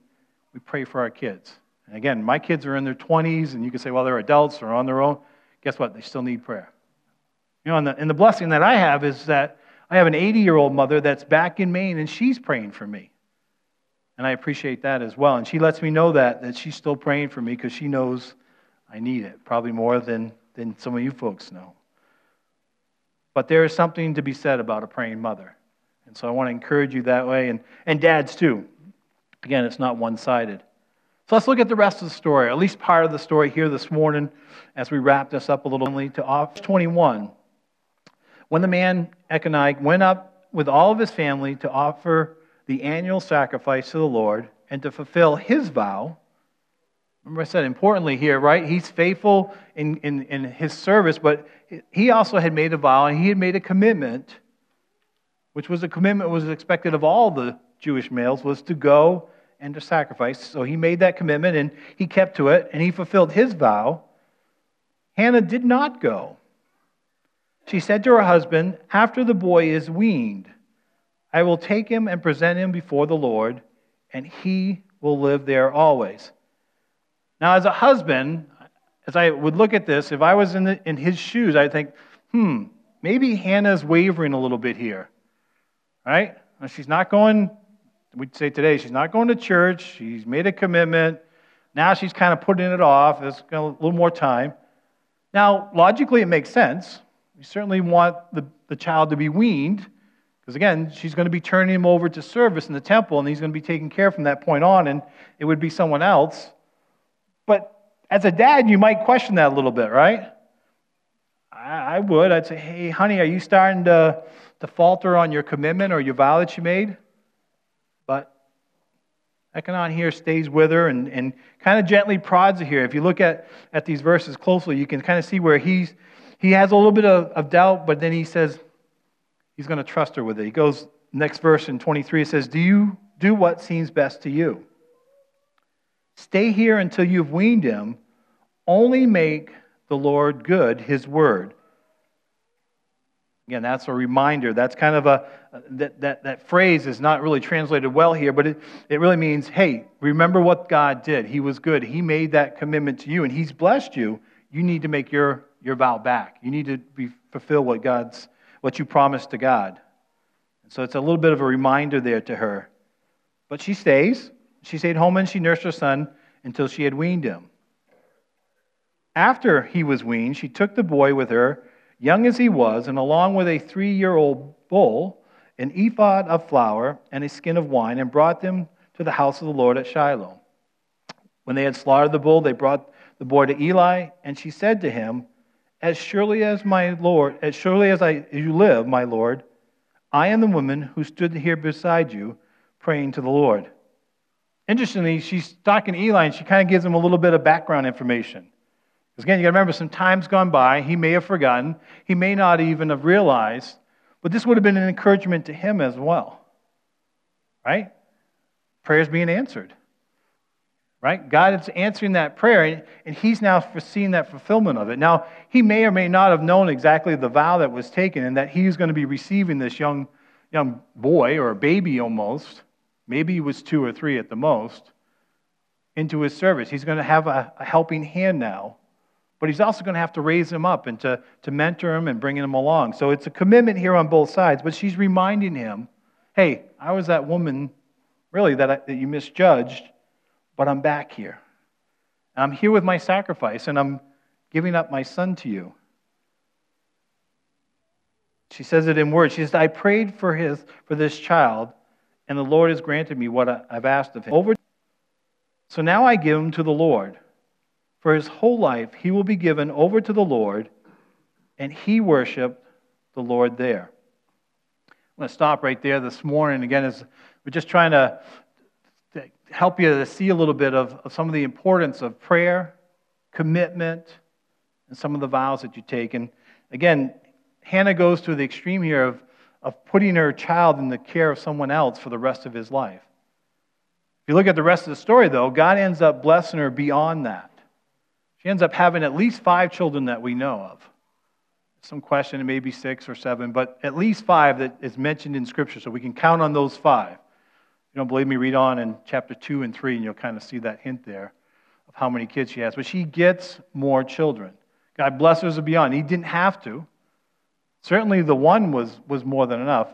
we 0.53 0.59
pray 0.59 0.83
for 0.83 1.01
our 1.01 1.09
kids. 1.09 1.53
And 1.87 1.95
again, 1.95 2.23
my 2.23 2.39
kids 2.39 2.65
are 2.65 2.75
in 2.75 2.83
their 2.83 2.95
20s, 2.95 3.53
and 3.53 3.63
you 3.63 3.71
can 3.71 3.79
say, 3.79 3.91
well, 3.91 4.03
they're 4.03 4.19
adults 4.19 4.61
or 4.61 4.67
on 4.67 4.85
their 4.85 5.01
own. 5.01 5.17
Guess 5.61 5.79
what? 5.79 5.93
They 5.93 6.01
still 6.01 6.21
need 6.21 6.43
prayer. 6.43 6.72
You 7.65 7.71
know, 7.71 7.77
and 7.77 7.87
the, 7.87 7.97
and 7.97 8.09
the 8.09 8.13
blessing 8.13 8.49
that 8.49 8.61
I 8.61 8.75
have 8.75 9.03
is 9.03 9.25
that 9.25 9.57
I 9.89 9.97
have 9.97 10.07
an 10.07 10.15
80 10.15 10.39
year 10.39 10.55
old 10.55 10.73
mother 10.73 10.99
that's 10.99 11.23
back 11.23 11.59
in 11.59 11.71
Maine 11.71 11.97
and 11.99 12.09
she's 12.09 12.39
praying 12.39 12.71
for 12.71 12.85
me. 12.85 13.11
And 14.17 14.27
I 14.27 14.31
appreciate 14.31 14.81
that 14.83 15.01
as 15.01 15.17
well. 15.17 15.37
And 15.37 15.47
she 15.47 15.59
lets 15.59 15.81
me 15.81 15.89
know 15.89 16.11
that, 16.11 16.41
that 16.41 16.57
she's 16.57 16.75
still 16.75 16.95
praying 16.95 17.29
for 17.29 17.41
me 17.41 17.55
because 17.55 17.73
she 17.73 17.87
knows 17.87 18.35
I 18.91 18.99
need 18.99 19.23
it, 19.23 19.43
probably 19.43 19.71
more 19.71 19.99
than, 19.99 20.31
than 20.53 20.77
some 20.77 20.95
of 20.95 21.01
you 21.01 21.11
folks 21.11 21.51
know. 21.51 21.73
But 23.33 23.47
there 23.47 23.63
is 23.63 23.73
something 23.73 24.13
to 24.13 24.21
be 24.21 24.33
said 24.33 24.59
about 24.59 24.83
a 24.83 24.87
praying 24.87 25.19
mother. 25.19 25.55
And 26.05 26.15
so 26.15 26.27
I 26.27 26.31
want 26.31 26.47
to 26.47 26.51
encourage 26.51 26.93
you 26.93 27.01
that 27.03 27.27
way, 27.27 27.49
and, 27.49 27.59
and 27.87 27.99
dads 27.99 28.35
too. 28.35 28.67
Again, 29.41 29.65
it's 29.65 29.79
not 29.79 29.97
one 29.97 30.15
sided. 30.15 30.59
So 31.27 31.35
let's 31.35 31.47
look 31.47 31.59
at 31.59 31.67
the 31.67 31.75
rest 31.75 32.03
of 32.03 32.09
the 32.09 32.13
story, 32.13 32.47
or 32.47 32.49
at 32.51 32.57
least 32.59 32.77
part 32.77 33.05
of 33.05 33.11
the 33.11 33.17
story 33.17 33.49
here 33.49 33.69
this 33.69 33.89
morning 33.89 34.29
as 34.75 34.91
we 34.91 34.99
wrap 34.99 35.31
this 35.31 35.49
up 35.49 35.65
a 35.65 35.69
little 35.69 35.87
to 36.09 36.23
off 36.23 36.61
21 36.61 37.31
when 38.53 38.61
the 38.61 38.67
man 38.67 39.09
Elkanah 39.31 39.77
went 39.81 40.03
up 40.03 40.45
with 40.51 40.69
all 40.69 40.91
of 40.91 40.99
his 40.99 41.09
family 41.09 41.55
to 41.55 41.71
offer 41.71 42.37
the 42.67 42.83
annual 42.83 43.19
sacrifice 43.19 43.89
to 43.89 43.97
the 43.97 44.05
Lord 44.05 44.47
and 44.69 44.79
to 44.83 44.91
fulfill 44.91 45.35
his 45.35 45.69
vow. 45.69 46.17
Remember, 47.23 47.41
I 47.41 47.45
said 47.45 47.63
importantly 47.63 48.15
here, 48.15 48.39
right? 48.39 48.63
He's 48.63 48.87
faithful 48.87 49.55
in, 49.75 49.97
in, 50.03 50.25
in 50.25 50.43
his 50.43 50.71
service, 50.71 51.17
but 51.17 51.47
he 51.89 52.11
also 52.11 52.37
had 52.37 52.53
made 52.53 52.73
a 52.73 52.77
vow 52.77 53.07
and 53.07 53.17
he 53.17 53.29
had 53.29 53.39
made 53.39 53.55
a 53.55 53.59
commitment, 53.59 54.37
which 55.53 55.67
was 55.67 55.81
a 55.81 55.87
commitment 55.87 56.29
was 56.29 56.47
expected 56.47 56.93
of 56.93 57.03
all 57.03 57.31
the 57.31 57.57
Jewish 57.79 58.11
males, 58.11 58.43
was 58.43 58.61
to 58.61 58.75
go 58.75 59.29
and 59.59 59.73
to 59.73 59.81
sacrifice. 59.81 60.39
So 60.39 60.61
he 60.61 60.77
made 60.77 60.99
that 60.99 61.17
commitment 61.17 61.57
and 61.57 61.71
he 61.95 62.05
kept 62.05 62.37
to 62.37 62.49
it 62.49 62.69
and 62.71 62.83
he 62.83 62.91
fulfilled 62.91 63.31
his 63.31 63.53
vow. 63.53 64.03
Hannah 65.13 65.41
did 65.41 65.65
not 65.65 65.99
go. 65.99 66.37
She 67.67 67.79
said 67.79 68.03
to 68.03 68.11
her 68.11 68.21
husband, 68.21 68.77
After 68.91 69.23
the 69.23 69.33
boy 69.33 69.69
is 69.69 69.89
weaned, 69.89 70.49
I 71.31 71.43
will 71.43 71.57
take 71.57 71.89
him 71.89 72.07
and 72.07 72.21
present 72.21 72.59
him 72.59 72.71
before 72.71 73.07
the 73.07 73.15
Lord, 73.15 73.61
and 74.11 74.25
he 74.27 74.83
will 75.01 75.19
live 75.19 75.45
there 75.45 75.71
always. 75.71 76.31
Now, 77.41 77.55
as 77.55 77.65
a 77.65 77.71
husband, 77.71 78.47
as 79.07 79.15
I 79.15 79.29
would 79.29 79.55
look 79.55 79.73
at 79.73 79.85
this, 79.85 80.11
if 80.11 80.21
I 80.21 80.35
was 80.35 80.55
in, 80.55 80.63
the, 80.63 80.79
in 80.87 80.97
his 80.97 81.17
shoes, 81.17 81.55
I'd 81.55 81.71
think, 81.71 81.91
hmm, 82.31 82.65
maybe 83.01 83.35
Hannah's 83.35 83.83
wavering 83.83 84.33
a 84.33 84.39
little 84.39 84.57
bit 84.57 84.77
here. 84.77 85.09
Right? 86.05 86.37
She's 86.67 86.87
not 86.87 87.09
going, 87.09 87.49
we'd 88.15 88.35
say 88.35 88.49
today, 88.49 88.77
she's 88.77 88.91
not 88.91 89.11
going 89.11 89.27
to 89.29 89.35
church. 89.35 89.95
She's 89.97 90.25
made 90.25 90.47
a 90.47 90.51
commitment. 90.51 91.19
Now 91.75 91.93
she's 91.93 92.13
kind 92.13 92.31
of 92.31 92.41
putting 92.41 92.71
it 92.71 92.81
off. 92.81 93.19
There's 93.19 93.43
a 93.51 93.61
little 93.61 93.91
more 93.91 94.11
time. 94.11 94.53
Now, 95.33 95.71
logically, 95.73 96.21
it 96.21 96.27
makes 96.27 96.49
sense. 96.49 96.99
We 97.37 97.43
certainly 97.43 97.81
want 97.81 98.17
the, 98.31 98.45
the 98.67 98.75
child 98.75 99.09
to 99.09 99.15
be 99.15 99.29
weaned, 99.29 99.85
because 100.41 100.55
again, 100.55 100.91
she's 100.93 101.15
going 101.15 101.25
to 101.25 101.31
be 101.31 101.41
turning 101.41 101.73
him 101.73 101.85
over 101.85 102.09
to 102.09 102.21
service 102.21 102.67
in 102.67 102.73
the 102.73 102.81
temple, 102.81 103.19
and 103.19 103.27
he's 103.27 103.39
going 103.39 103.51
to 103.51 103.53
be 103.53 103.65
taken 103.65 103.89
care 103.89 104.11
from 104.11 104.25
that 104.25 104.41
point 104.41 104.63
on, 104.63 104.87
and 104.87 105.01
it 105.39 105.45
would 105.45 105.59
be 105.59 105.69
someone 105.69 106.01
else. 106.01 106.51
But 107.45 107.75
as 108.09 108.25
a 108.25 108.31
dad, 108.31 108.69
you 108.69 108.77
might 108.77 109.05
question 109.05 109.35
that 109.35 109.51
a 109.51 109.55
little 109.55 109.71
bit, 109.71 109.89
right? 109.89 110.31
I, 111.51 111.95
I 111.95 111.99
would. 111.99 112.31
I'd 112.31 112.45
say, 112.45 112.55
hey, 112.55 112.89
honey, 112.89 113.19
are 113.19 113.25
you 113.25 113.39
starting 113.39 113.85
to, 113.85 114.23
to 114.59 114.67
falter 114.67 115.17
on 115.17 115.31
your 115.31 115.43
commitment 115.43 115.91
or 115.91 115.99
your 115.99 116.13
vow 116.13 116.39
that 116.39 116.55
you 116.55 116.63
made? 116.63 116.97
But 118.05 118.31
Elkanah 119.55 119.93
here 119.93 120.11
stays 120.11 120.49
with 120.49 120.71
her 120.71 120.87
and, 120.87 121.07
and 121.09 121.33
kind 121.59 121.79
of 121.79 121.85
gently 121.85 122.17
prods 122.17 122.59
her 122.59 122.65
here. 122.65 122.83
If 122.83 122.93
you 122.93 123.01
look 123.01 123.21
at, 123.21 123.47
at 123.71 123.85
these 123.85 124.01
verses 124.01 124.35
closely, 124.37 124.77
you 124.77 124.85
can 124.85 125.01
kind 125.01 125.17
of 125.17 125.25
see 125.25 125.39
where 125.39 125.57
he's 125.57 125.93
he 126.43 126.51
has 126.51 126.71
a 126.71 126.75
little 126.75 126.91
bit 126.91 127.05
of, 127.05 127.31
of 127.31 127.49
doubt, 127.49 127.87
but 127.87 128.01
then 128.01 128.11
he 128.11 128.25
says 128.25 128.59
he's 129.55 129.65
going 129.65 129.77
to 129.77 129.83
trust 129.83 130.17
her 130.17 130.25
with 130.25 130.37
it. 130.39 130.43
He 130.43 130.51
goes, 130.51 130.85
next 131.13 131.41
verse 131.41 131.69
in 131.69 131.79
23, 131.79 132.23
it 132.23 132.27
says, 132.27 132.49
Do 132.49 132.59
you 132.59 132.97
do 133.17 133.33
what 133.33 133.61
seems 133.61 133.89
best 133.89 134.23
to 134.23 134.29
you? 134.29 134.65
Stay 136.17 136.51
here 136.51 136.79
until 136.79 137.05
you've 137.05 137.31
weaned 137.31 137.63
him. 137.63 137.97
Only 138.67 139.05
make 139.05 139.51
the 139.87 139.95
Lord 139.95 140.43
good 140.43 140.81
his 140.81 141.07
word. 141.07 141.53
Again, 143.47 143.61
that's 143.61 143.87
a 143.87 143.93
reminder. 143.93 144.53
That's 144.53 144.75
kind 144.75 144.97
of 144.97 145.05
a, 145.05 145.25
that, 145.69 146.01
that, 146.01 146.23
that 146.23 146.49
phrase 146.49 146.87
is 146.87 146.99
not 146.99 147.21
really 147.21 147.39
translated 147.39 147.93
well 147.93 148.13
here, 148.13 148.33
but 148.33 148.47
it, 148.47 148.61
it 148.89 148.99
really 148.99 149.15
means, 149.15 149.47
hey, 149.47 149.85
remember 150.01 150.41
what 150.41 150.67
God 150.67 151.03
did. 151.03 151.25
He 151.25 151.39
was 151.39 151.59
good. 151.59 151.83
He 151.83 152.01
made 152.01 152.33
that 152.33 152.57
commitment 152.57 152.99
to 153.01 153.09
you, 153.09 153.23
and 153.23 153.31
He's 153.31 153.53
blessed 153.53 153.95
you. 153.95 154.19
You 154.51 154.61
need 154.61 154.81
to 154.81 154.89
make 154.89 155.11
your, 155.11 155.45
your 155.63 155.75
vow 155.75 155.97
back. 155.97 156.37
You 156.41 156.51
need 156.51 156.65
to 156.65 156.77
be, 156.77 157.09
fulfill 157.31 157.63
what 157.63 157.81
God's, 157.81 158.27
what 158.61 158.77
you 158.77 158.85
promised 158.85 159.31
to 159.31 159.37
God. 159.37 159.79
And 160.63 160.71
so 160.71 160.83
it's 160.83 160.95
a 160.95 160.99
little 160.99 161.17
bit 161.17 161.31
of 161.31 161.41
a 161.41 161.45
reminder 161.45 162.01
there 162.01 162.21
to 162.21 162.35
her. 162.35 162.69
But 163.49 163.61
she 163.61 163.73
stays. 163.73 164.29
She 164.61 164.77
stayed 164.77 164.95
home 164.95 165.17
and 165.17 165.27
she 165.27 165.39
nursed 165.39 165.63
her 165.63 165.71
son 165.71 166.09
until 166.43 166.67
she 166.67 166.83
had 166.83 166.93
weaned 166.93 167.23
him. 167.23 167.49
After 169.15 169.61
he 169.61 169.83
was 169.83 170.03
weaned, 170.03 170.37
she 170.37 170.49
took 170.49 170.75
the 170.75 170.83
boy 170.83 171.13
with 171.13 171.29
her, 171.29 171.63
young 171.99 172.25
as 172.25 172.37
he 172.37 172.49
was, 172.49 172.87
and 172.87 172.97
along 172.97 173.35
with 173.35 173.47
a 173.47 173.59
three 173.59 173.93
year 173.93 174.15
old 174.15 174.55
bull, 174.67 175.23
an 175.59 175.71
ephah 175.75 176.23
of 176.27 176.49
flour, 176.49 176.99
and 177.11 177.23
a 177.23 177.29
skin 177.29 177.57
of 177.57 177.69
wine, 177.69 177.99
and 177.99 178.11
brought 178.11 178.41
them 178.41 178.67
to 178.95 179.03
the 179.03 179.11
house 179.11 179.39
of 179.41 179.47
the 179.47 179.53
Lord 179.53 179.77
at 179.77 179.85
Shiloh. 179.85 180.39
When 181.43 181.55
they 181.55 181.63
had 181.63 181.75
slaughtered 181.75 182.11
the 182.11 182.19
bull, 182.19 182.41
they 182.41 182.53
brought 182.53 182.91
the 183.19 183.25
boy 183.25 183.45
to 183.45 183.61
Eli, 183.61 184.07
and 184.23 184.37
she 184.37 184.49
said 184.49 184.81
to 184.81 184.89
him, 184.89 185.27
As 185.83 185.97
surely 185.97 186.45
as 186.45 186.63
my 186.63 186.91
Lord, 186.91 187.37
as 187.41 187.55
surely 187.55 187.89
as 187.89 188.01
I 188.01 188.25
as 188.31 188.39
you 188.39 188.55
live, 188.55 188.87
my 188.87 189.03
Lord, 189.03 189.43
I 190.13 190.29
am 190.29 190.39
the 190.39 190.47
woman 190.47 190.81
who 190.81 191.03
stood 191.03 191.33
here 191.33 191.57
beside 191.57 192.13
you, 192.13 192.37
praying 192.79 193.11
to 193.11 193.21
the 193.21 193.29
Lord. 193.29 193.69
Interestingly, 194.69 195.19
she's 195.19 195.57
talking 195.65 195.93
to 195.93 195.99
Eli, 195.99 196.23
and 196.23 196.33
she 196.33 196.45
kind 196.45 196.65
of 196.65 196.69
gives 196.69 196.85
him 196.85 196.93
a 196.93 196.97
little 196.97 197.17
bit 197.17 197.33
of 197.33 197.43
background 197.43 197.85
information. 197.85 198.47
Because 199.11 199.25
again, 199.25 199.39
you 199.39 199.43
got 199.43 199.49
to 199.49 199.55
remember, 199.55 199.73
some 199.73 199.89
time's 199.89 200.29
gone 200.29 200.51
by. 200.51 200.81
He 200.81 200.95
may 200.95 201.11
have 201.11 201.25
forgotten. 201.25 201.75
He 202.05 202.15
may 202.15 202.33
not 202.33 202.61
even 202.61 202.89
have 202.89 203.03
realized. 203.03 203.75
But 204.21 204.31
this 204.31 204.45
would 204.45 204.55
have 204.55 204.63
been 204.63 204.77
an 204.77 204.87
encouragement 204.87 205.47
to 205.47 205.53
him 205.53 205.81
as 205.81 205.97
well. 205.97 206.39
Right? 207.65 207.91
Prayer's 208.83 209.09
being 209.09 209.29
answered. 209.29 209.73
Right? 211.03 211.27
God 211.27 211.59
is 211.59 211.67
answering 211.75 212.13
that 212.13 212.37
prayer, 212.37 212.85
and 213.05 213.13
he's 213.13 213.41
now 213.41 213.59
foreseeing 213.59 214.11
that 214.11 214.31
fulfillment 214.31 214.79
of 214.79 214.89
it. 214.89 214.97
Now, 214.97 215.25
he 215.49 215.61
may 215.61 215.83
or 215.83 215.91
may 215.91 216.07
not 216.07 216.31
have 216.31 216.41
known 216.41 216.69
exactly 216.69 217.17
the 217.17 217.27
vow 217.27 217.57
that 217.57 217.73
was 217.73 217.89
taken 217.89 218.23
and 218.23 218.37
that 218.37 218.49
he's 218.49 218.77
going 218.77 218.87
to 218.87 218.93
be 218.93 219.03
receiving 219.03 219.57
this 219.57 219.77
young, 219.79 220.07
young 220.53 220.81
boy 220.95 221.37
or 221.37 221.49
a 221.49 221.55
baby 221.55 221.99
almost. 221.99 222.63
Maybe 223.05 223.33
he 223.33 223.41
was 223.41 223.61
two 223.61 223.83
or 223.83 223.91
three 223.91 224.17
at 224.17 224.29
the 224.29 224.37
most 224.37 224.93
into 225.97 226.21
his 226.21 226.35
service. 226.35 226.69
He's 226.69 226.85
going 226.85 226.99
to 226.99 227.03
have 227.03 227.27
a, 227.27 227.51
a 227.59 227.65
helping 227.65 228.03
hand 228.03 228.39
now 228.39 228.77
but 229.43 229.49
he's 229.49 229.59
also 229.59 229.83
going 229.83 229.93
to 229.93 229.99
have 229.99 230.13
to 230.13 230.21
raise 230.21 230.49
him 230.49 230.65
up 230.65 230.87
and 230.87 230.97
to, 231.01 231.21
to 231.41 231.51
mentor 231.51 231.93
him 231.95 232.07
and 232.07 232.17
bring 232.17 232.37
him 232.37 232.53
along. 232.53 232.93
So 232.93 233.09
it's 233.09 233.27
a 233.27 233.29
commitment 233.29 233.77
here 233.77 233.93
on 233.93 234.07
both 234.07 234.29
sides, 234.29 234.61
but 234.61 234.73
she's 234.73 234.97
reminding 234.97 235.53
him 235.53 235.89
hey, 236.33 236.63
I 236.79 236.93
was 236.93 237.07
that 237.07 237.27
woman, 237.27 237.69
really, 238.31 238.55
that, 238.55 238.71
I, 238.71 238.75
that 238.87 238.95
you 238.95 239.05
misjudged, 239.05 239.83
but 240.55 240.67
I'm 240.67 240.81
back 240.81 241.11
here. 241.11 241.39
I'm 242.35 242.51
here 242.51 242.71
with 242.71 242.83
my 242.83 242.97
sacrifice, 242.97 243.67
and 243.67 243.77
I'm 243.77 243.99
giving 244.51 244.75
up 244.75 244.91
my 244.91 245.03
son 245.03 245.35
to 245.37 245.49
you. 245.49 245.73
She 248.51 248.63
says 248.63 248.87
it 248.87 248.97
in 248.97 249.11
words. 249.11 249.33
She 249.33 249.41
says, 249.41 249.55
I 249.55 249.67
prayed 249.67 250.13
for, 250.13 250.35
his, 250.35 250.63
for 250.85 250.95
this 250.95 251.17
child, 251.17 251.69
and 252.27 252.37
the 252.37 252.43
Lord 252.43 252.69
has 252.69 252.81
granted 252.81 253.17
me 253.17 253.27
what 253.27 253.67
I've 253.69 253.85
asked 253.85 254.15
of 254.15 254.25
him. 254.25 254.33
Over, 254.33 254.55
so 255.69 255.81
now 255.81 256.05
I 256.05 256.15
give 256.15 256.37
him 256.37 256.51
to 256.51 256.63
the 256.63 256.71
Lord. 256.71 257.17
For 257.99 258.13
his 258.13 258.27
whole 258.27 258.59
life, 258.59 258.93
he 258.93 259.11
will 259.11 259.23
be 259.23 259.35
given 259.35 259.71
over 259.71 260.01
to 260.01 260.13
the 260.13 260.23
Lord, 260.23 260.69
and 261.57 261.71
he 261.71 261.99
worshiped 261.99 262.63
the 263.15 263.21
Lord 263.21 263.57
there. 263.57 263.89
I'm 264.89 264.95
going 265.17 265.27
to 265.29 265.33
stop 265.33 265.63
right 265.63 265.81
there 265.81 265.99
this 265.99 266.23
morning. 266.23 266.63
Again, 266.63 266.83
as 266.83 267.03
we're 267.45 267.51
just 267.51 267.67
trying 267.67 267.91
to 267.91 268.19
help 269.53 269.79
you 269.79 269.89
to 269.89 270.05
see 270.05 270.29
a 270.29 270.35
little 270.35 270.53
bit 270.53 270.73
of, 270.73 270.99
of 271.05 271.13
some 271.13 271.29
of 271.29 271.33
the 271.33 271.43
importance 271.43 272.01
of 272.01 272.19
prayer, 272.19 272.73
commitment, 273.31 274.05
and 274.89 274.97
some 274.97 275.13
of 275.13 275.21
the 275.21 275.27
vows 275.27 275.61
that 275.61 275.77
you 275.77 275.83
take. 275.87 276.15
And 276.15 276.29
again, 276.71 277.13
Hannah 277.61 277.93
goes 277.93 278.21
to 278.21 278.35
the 278.35 278.43
extreme 278.43 278.81
here 278.81 279.03
of, 279.03 279.21
of 279.61 279.85
putting 279.85 280.15
her 280.15 280.33
child 280.33 280.79
in 280.79 280.89
the 280.89 280.97
care 280.97 281.29
of 281.29 281.37
someone 281.37 281.71
else 281.71 281.99
for 281.99 282.09
the 282.09 282.17
rest 282.17 282.45
of 282.45 282.53
his 282.53 282.71
life. 282.71 283.01
If 284.23 284.29
you 284.29 284.35
look 284.35 284.47
at 284.47 284.55
the 284.55 284.63
rest 284.63 284.83
of 284.83 284.89
the 284.89 284.95
story, 284.95 285.29
though, 285.29 285.49
God 285.49 285.77
ends 285.77 286.01
up 286.01 286.23
blessing 286.23 286.59
her 286.59 286.69
beyond 286.69 287.25
that. 287.27 287.51
She 288.37 288.49
ends 288.49 288.61
up 288.61 288.73
having 288.73 289.03
at 289.03 289.15
least 289.15 289.41
five 289.41 289.71
children 289.71 290.05
that 290.05 290.21
we 290.21 290.33
know 290.33 290.59
of. 290.59 290.81
Some 291.81 292.01
question, 292.01 292.43
maybe 292.45 292.71
six 292.71 293.07
or 293.07 293.15
seven, 293.15 293.51
but 293.51 293.77
at 293.83 293.95
least 293.95 294.25
five 294.25 294.59
that 294.59 294.77
is 294.81 294.97
mentioned 294.97 295.35
in 295.35 295.45
Scripture, 295.45 295.79
so 295.79 295.91
we 295.91 295.99
can 295.99 296.13
count 296.13 296.41
on 296.41 296.53
those 296.53 296.75
five. 296.75 297.17
You 297.93 297.99
don't 297.99 298.07
believe 298.07 298.27
me, 298.27 298.37
read 298.37 298.55
on 298.55 298.79
in 298.79 298.97
chapter 299.05 299.35
2 299.35 299.61
and 299.61 299.73
3, 299.73 299.95
and 299.95 300.03
you'll 300.03 300.15
kind 300.15 300.35
of 300.35 300.41
see 300.41 300.57
that 300.59 300.79
hint 300.79 301.05
there 301.05 301.31
of 301.87 301.93
how 301.93 302.09
many 302.09 302.25
kids 302.25 302.51
she 302.51 302.61
has. 302.61 302.73
But 302.75 302.87
she 302.87 303.03
gets 303.03 303.59
more 303.73 304.03
children. 304.03 304.53
God 304.97 305.19
bless 305.19 305.41
her 305.41 305.61
beyond. 305.61 305.93
He 305.93 306.01
didn't 306.01 306.25
have 306.25 306.63
to. 306.63 306.87
Certainly 307.81 308.23
the 308.23 308.35
one 308.35 308.71
was, 308.71 308.99
was 309.07 309.23
more 309.23 309.45
than 309.45 309.61
enough. 309.61 309.93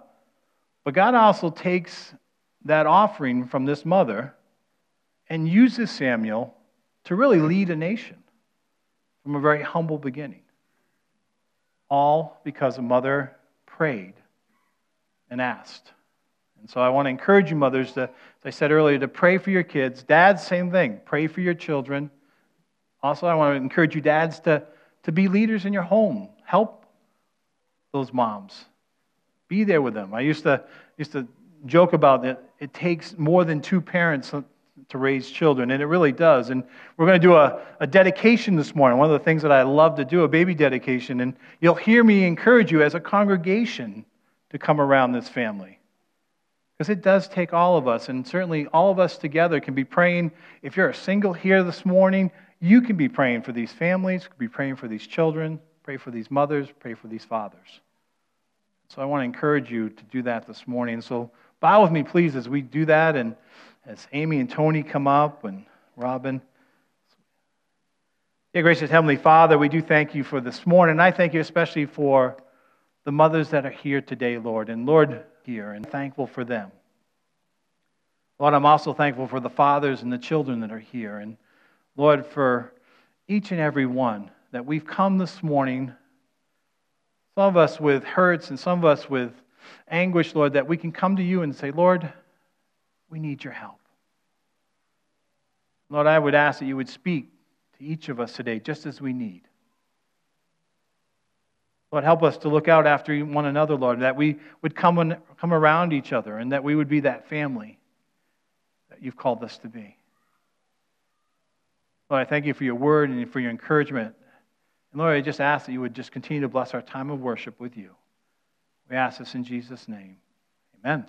But 0.85 0.93
God 0.93 1.13
also 1.13 1.49
takes 1.49 2.13
that 2.65 2.85
offering 2.85 3.47
from 3.47 3.65
this 3.65 3.85
mother 3.85 4.33
and 5.29 5.47
uses 5.47 5.91
Samuel 5.91 6.55
to 7.05 7.15
really 7.15 7.39
lead 7.39 7.69
a 7.69 7.75
nation 7.75 8.17
from 9.23 9.35
a 9.35 9.39
very 9.41 9.61
humble 9.61 9.97
beginning. 9.97 10.41
All 11.89 12.39
because 12.43 12.77
a 12.77 12.81
mother 12.81 13.35
prayed 13.65 14.13
and 15.29 15.41
asked. 15.41 15.91
And 16.59 16.69
so 16.69 16.81
I 16.81 16.89
want 16.89 17.05
to 17.05 17.09
encourage 17.09 17.49
you, 17.49 17.55
mothers, 17.55 17.93
to, 17.93 18.03
as 18.03 18.09
I 18.45 18.49
said 18.49 18.71
earlier, 18.71 18.99
to 18.99 19.07
pray 19.07 19.37
for 19.37 19.51
your 19.51 19.63
kids. 19.63 20.03
Dads, 20.03 20.43
same 20.43 20.71
thing. 20.71 20.99
Pray 21.05 21.27
for 21.27 21.41
your 21.41 21.53
children. 21.53 22.11
Also, 23.01 23.27
I 23.27 23.33
want 23.35 23.53
to 23.53 23.57
encourage 23.61 23.95
you, 23.95 24.01
dads, 24.01 24.39
to, 24.41 24.63
to 25.03 25.11
be 25.11 25.27
leaders 25.27 25.65
in 25.65 25.73
your 25.73 25.83
home. 25.83 26.29
Help 26.43 26.85
those 27.93 28.13
moms. 28.13 28.65
Be 29.47 29.63
there 29.63 29.81
with 29.81 29.93
them. 29.93 30.13
I 30.13 30.21
used 30.21 30.43
to, 30.43 30.63
used 30.97 31.13
to 31.13 31.27
joke 31.65 31.93
about 31.93 32.23
that. 32.23 32.43
It 32.59 32.73
takes 32.73 33.17
more 33.17 33.45
than 33.45 33.61
two 33.61 33.81
parents 33.81 34.33
to 34.89 34.97
raise 34.97 35.29
children, 35.29 35.71
and 35.71 35.81
it 35.81 35.85
really 35.85 36.11
does. 36.11 36.49
And 36.49 36.63
we're 36.97 37.05
going 37.05 37.19
to 37.19 37.27
do 37.27 37.35
a, 37.35 37.61
a 37.79 37.87
dedication 37.87 38.55
this 38.55 38.75
morning, 38.75 38.97
one 38.97 39.09
of 39.09 39.17
the 39.17 39.23
things 39.23 39.41
that 39.41 39.51
I 39.51 39.63
love 39.63 39.95
to 39.95 40.05
do, 40.05 40.23
a 40.23 40.27
baby 40.27 40.53
dedication. 40.53 41.21
And 41.21 41.35
you'll 41.61 41.75
hear 41.75 42.03
me 42.03 42.25
encourage 42.25 42.71
you 42.71 42.83
as 42.83 42.95
a 42.95 42.99
congregation 42.99 44.05
to 44.49 44.57
come 44.57 44.81
around 44.81 45.13
this 45.13 45.29
family. 45.29 45.78
Because 46.79 46.89
it 46.89 47.01
does 47.01 47.27
take 47.27 47.51
all 47.53 47.75
of 47.75 47.89
us, 47.89 48.07
and 48.07 48.25
certainly 48.25 48.65
all 48.67 48.89
of 48.89 48.99
us 48.99 49.17
together 49.17 49.59
can 49.59 49.73
be 49.73 49.83
praying. 49.83 50.31
If 50.61 50.77
you're 50.77 50.87
a 50.87 50.95
single 50.95 51.33
here 51.33 51.61
this 51.61 51.85
morning, 51.85 52.31
you 52.61 52.81
can 52.81 52.95
be 52.95 53.09
praying 53.09 53.41
for 53.41 53.51
these 53.51 53.73
families, 53.73 54.29
be 54.37 54.47
praying 54.47 54.77
for 54.77 54.87
these 54.87 55.05
children, 55.05 55.59
pray 55.83 55.97
for 55.97 56.09
these 56.09 56.31
mothers, 56.31 56.69
pray 56.79 56.93
for 56.93 57.07
these 57.07 57.25
fathers. 57.25 57.81
So 58.87 59.01
I 59.01 59.05
want 59.05 59.19
to 59.19 59.25
encourage 59.25 59.69
you 59.69 59.89
to 59.89 60.03
do 60.05 60.21
that 60.21 60.47
this 60.47 60.65
morning. 60.67 61.01
So 61.01 61.29
bow 61.59 61.83
with 61.83 61.91
me, 61.91 62.01
please, 62.01 62.37
as 62.37 62.47
we 62.47 62.61
do 62.61 62.85
that. 62.85 63.17
And 63.17 63.35
as 63.85 64.07
Amy 64.13 64.39
and 64.39 64.49
Tony 64.49 64.81
come 64.81 65.05
up 65.05 65.43
and 65.43 65.65
Robin. 65.97 66.41
Dear 68.53 68.63
gracious 68.63 68.89
Heavenly 68.89 69.17
Father, 69.17 69.57
we 69.57 69.67
do 69.67 69.81
thank 69.81 70.15
you 70.15 70.23
for 70.23 70.39
this 70.39 70.65
morning. 70.65 71.01
I 71.01 71.11
thank 71.11 71.33
you 71.33 71.41
especially 71.41 71.87
for 71.87 72.37
the 73.03 73.11
mothers 73.11 73.49
that 73.49 73.65
are 73.65 73.69
here 73.69 73.99
today, 73.99 74.37
Lord, 74.37 74.69
and 74.69 74.85
Lord, 74.85 75.25
here, 75.49 75.71
and 75.71 75.83
thankful 75.89 76.27
for 76.27 76.45
them. 76.45 76.71
Lord, 78.37 78.53
I'm 78.53 78.67
also 78.67 78.93
thankful 78.93 79.27
for 79.27 79.39
the 79.39 79.49
fathers 79.49 80.03
and 80.03 80.13
the 80.13 80.17
children 80.17 80.59
that 80.59 80.71
are 80.71 80.79
here. 80.79 81.17
And 81.17 81.37
Lord, 81.97 82.25
for 82.25 82.71
each 83.27 83.51
and 83.51 83.59
every 83.59 83.87
one 83.87 84.29
that 84.51 84.65
we've 84.65 84.85
come 84.85 85.17
this 85.17 85.41
morning, 85.41 85.91
some 87.35 87.47
of 87.47 87.57
us 87.57 87.79
with 87.79 88.03
hurts 88.03 88.51
and 88.51 88.59
some 88.59 88.77
of 88.79 88.85
us 88.85 89.09
with 89.09 89.33
anguish, 89.87 90.35
Lord, 90.35 90.53
that 90.53 90.67
we 90.67 90.77
can 90.77 90.91
come 90.91 91.15
to 91.15 91.23
you 91.23 91.41
and 91.41 91.55
say, 91.55 91.71
Lord, 91.71 92.13
we 93.09 93.19
need 93.19 93.43
your 93.43 93.53
help. 93.53 93.79
Lord, 95.89 96.05
I 96.05 96.19
would 96.19 96.35
ask 96.35 96.59
that 96.59 96.65
you 96.65 96.75
would 96.75 96.89
speak 96.89 97.31
to 97.79 97.83
each 97.83 98.09
of 98.09 98.19
us 98.19 98.33
today 98.33 98.59
just 98.59 98.85
as 98.85 99.01
we 99.01 99.13
need. 99.13 99.48
Lord, 101.91 102.03
help 102.03 102.23
us 102.23 102.37
to 102.39 102.49
look 102.49 102.67
out 102.67 102.85
after 102.85 103.19
one 103.19 103.45
another, 103.45 103.75
Lord, 103.75 104.01
that 104.01 104.15
we 104.15 104.37
would 104.61 104.75
come, 104.75 104.99
on, 104.99 105.17
come 105.39 105.53
around 105.53 105.91
each 105.93 106.13
other 106.13 106.37
and 106.37 106.51
that 106.51 106.63
we 106.63 106.75
would 106.75 106.87
be 106.87 107.01
that 107.01 107.27
family 107.27 107.79
that 108.89 109.01
you've 109.01 109.17
called 109.17 109.43
us 109.43 109.57
to 109.59 109.67
be. 109.67 109.95
Lord, 112.09 112.25
I 112.25 112.29
thank 112.29 112.45
you 112.45 112.53
for 112.53 112.63
your 112.63 112.75
word 112.75 113.09
and 113.09 113.31
for 113.31 113.39
your 113.39 113.51
encouragement 113.51 114.15
And 114.91 114.99
Lord, 114.99 115.15
I 115.15 115.21
just 115.21 115.41
ask 115.41 115.65
that 115.65 115.71
you 115.71 115.81
would 115.81 115.93
just 115.93 116.11
continue 116.11 116.41
to 116.41 116.47
bless 116.47 116.73
our 116.73 116.81
time 116.81 117.09
of 117.09 117.21
worship 117.21 117.59
with 117.59 117.77
you. 117.77 117.91
We 118.89 118.95
ask 118.95 119.19
this 119.19 119.35
in 119.35 119.43
Jesus' 119.43 119.87
name. 119.87 120.17
Amen. 120.83 121.05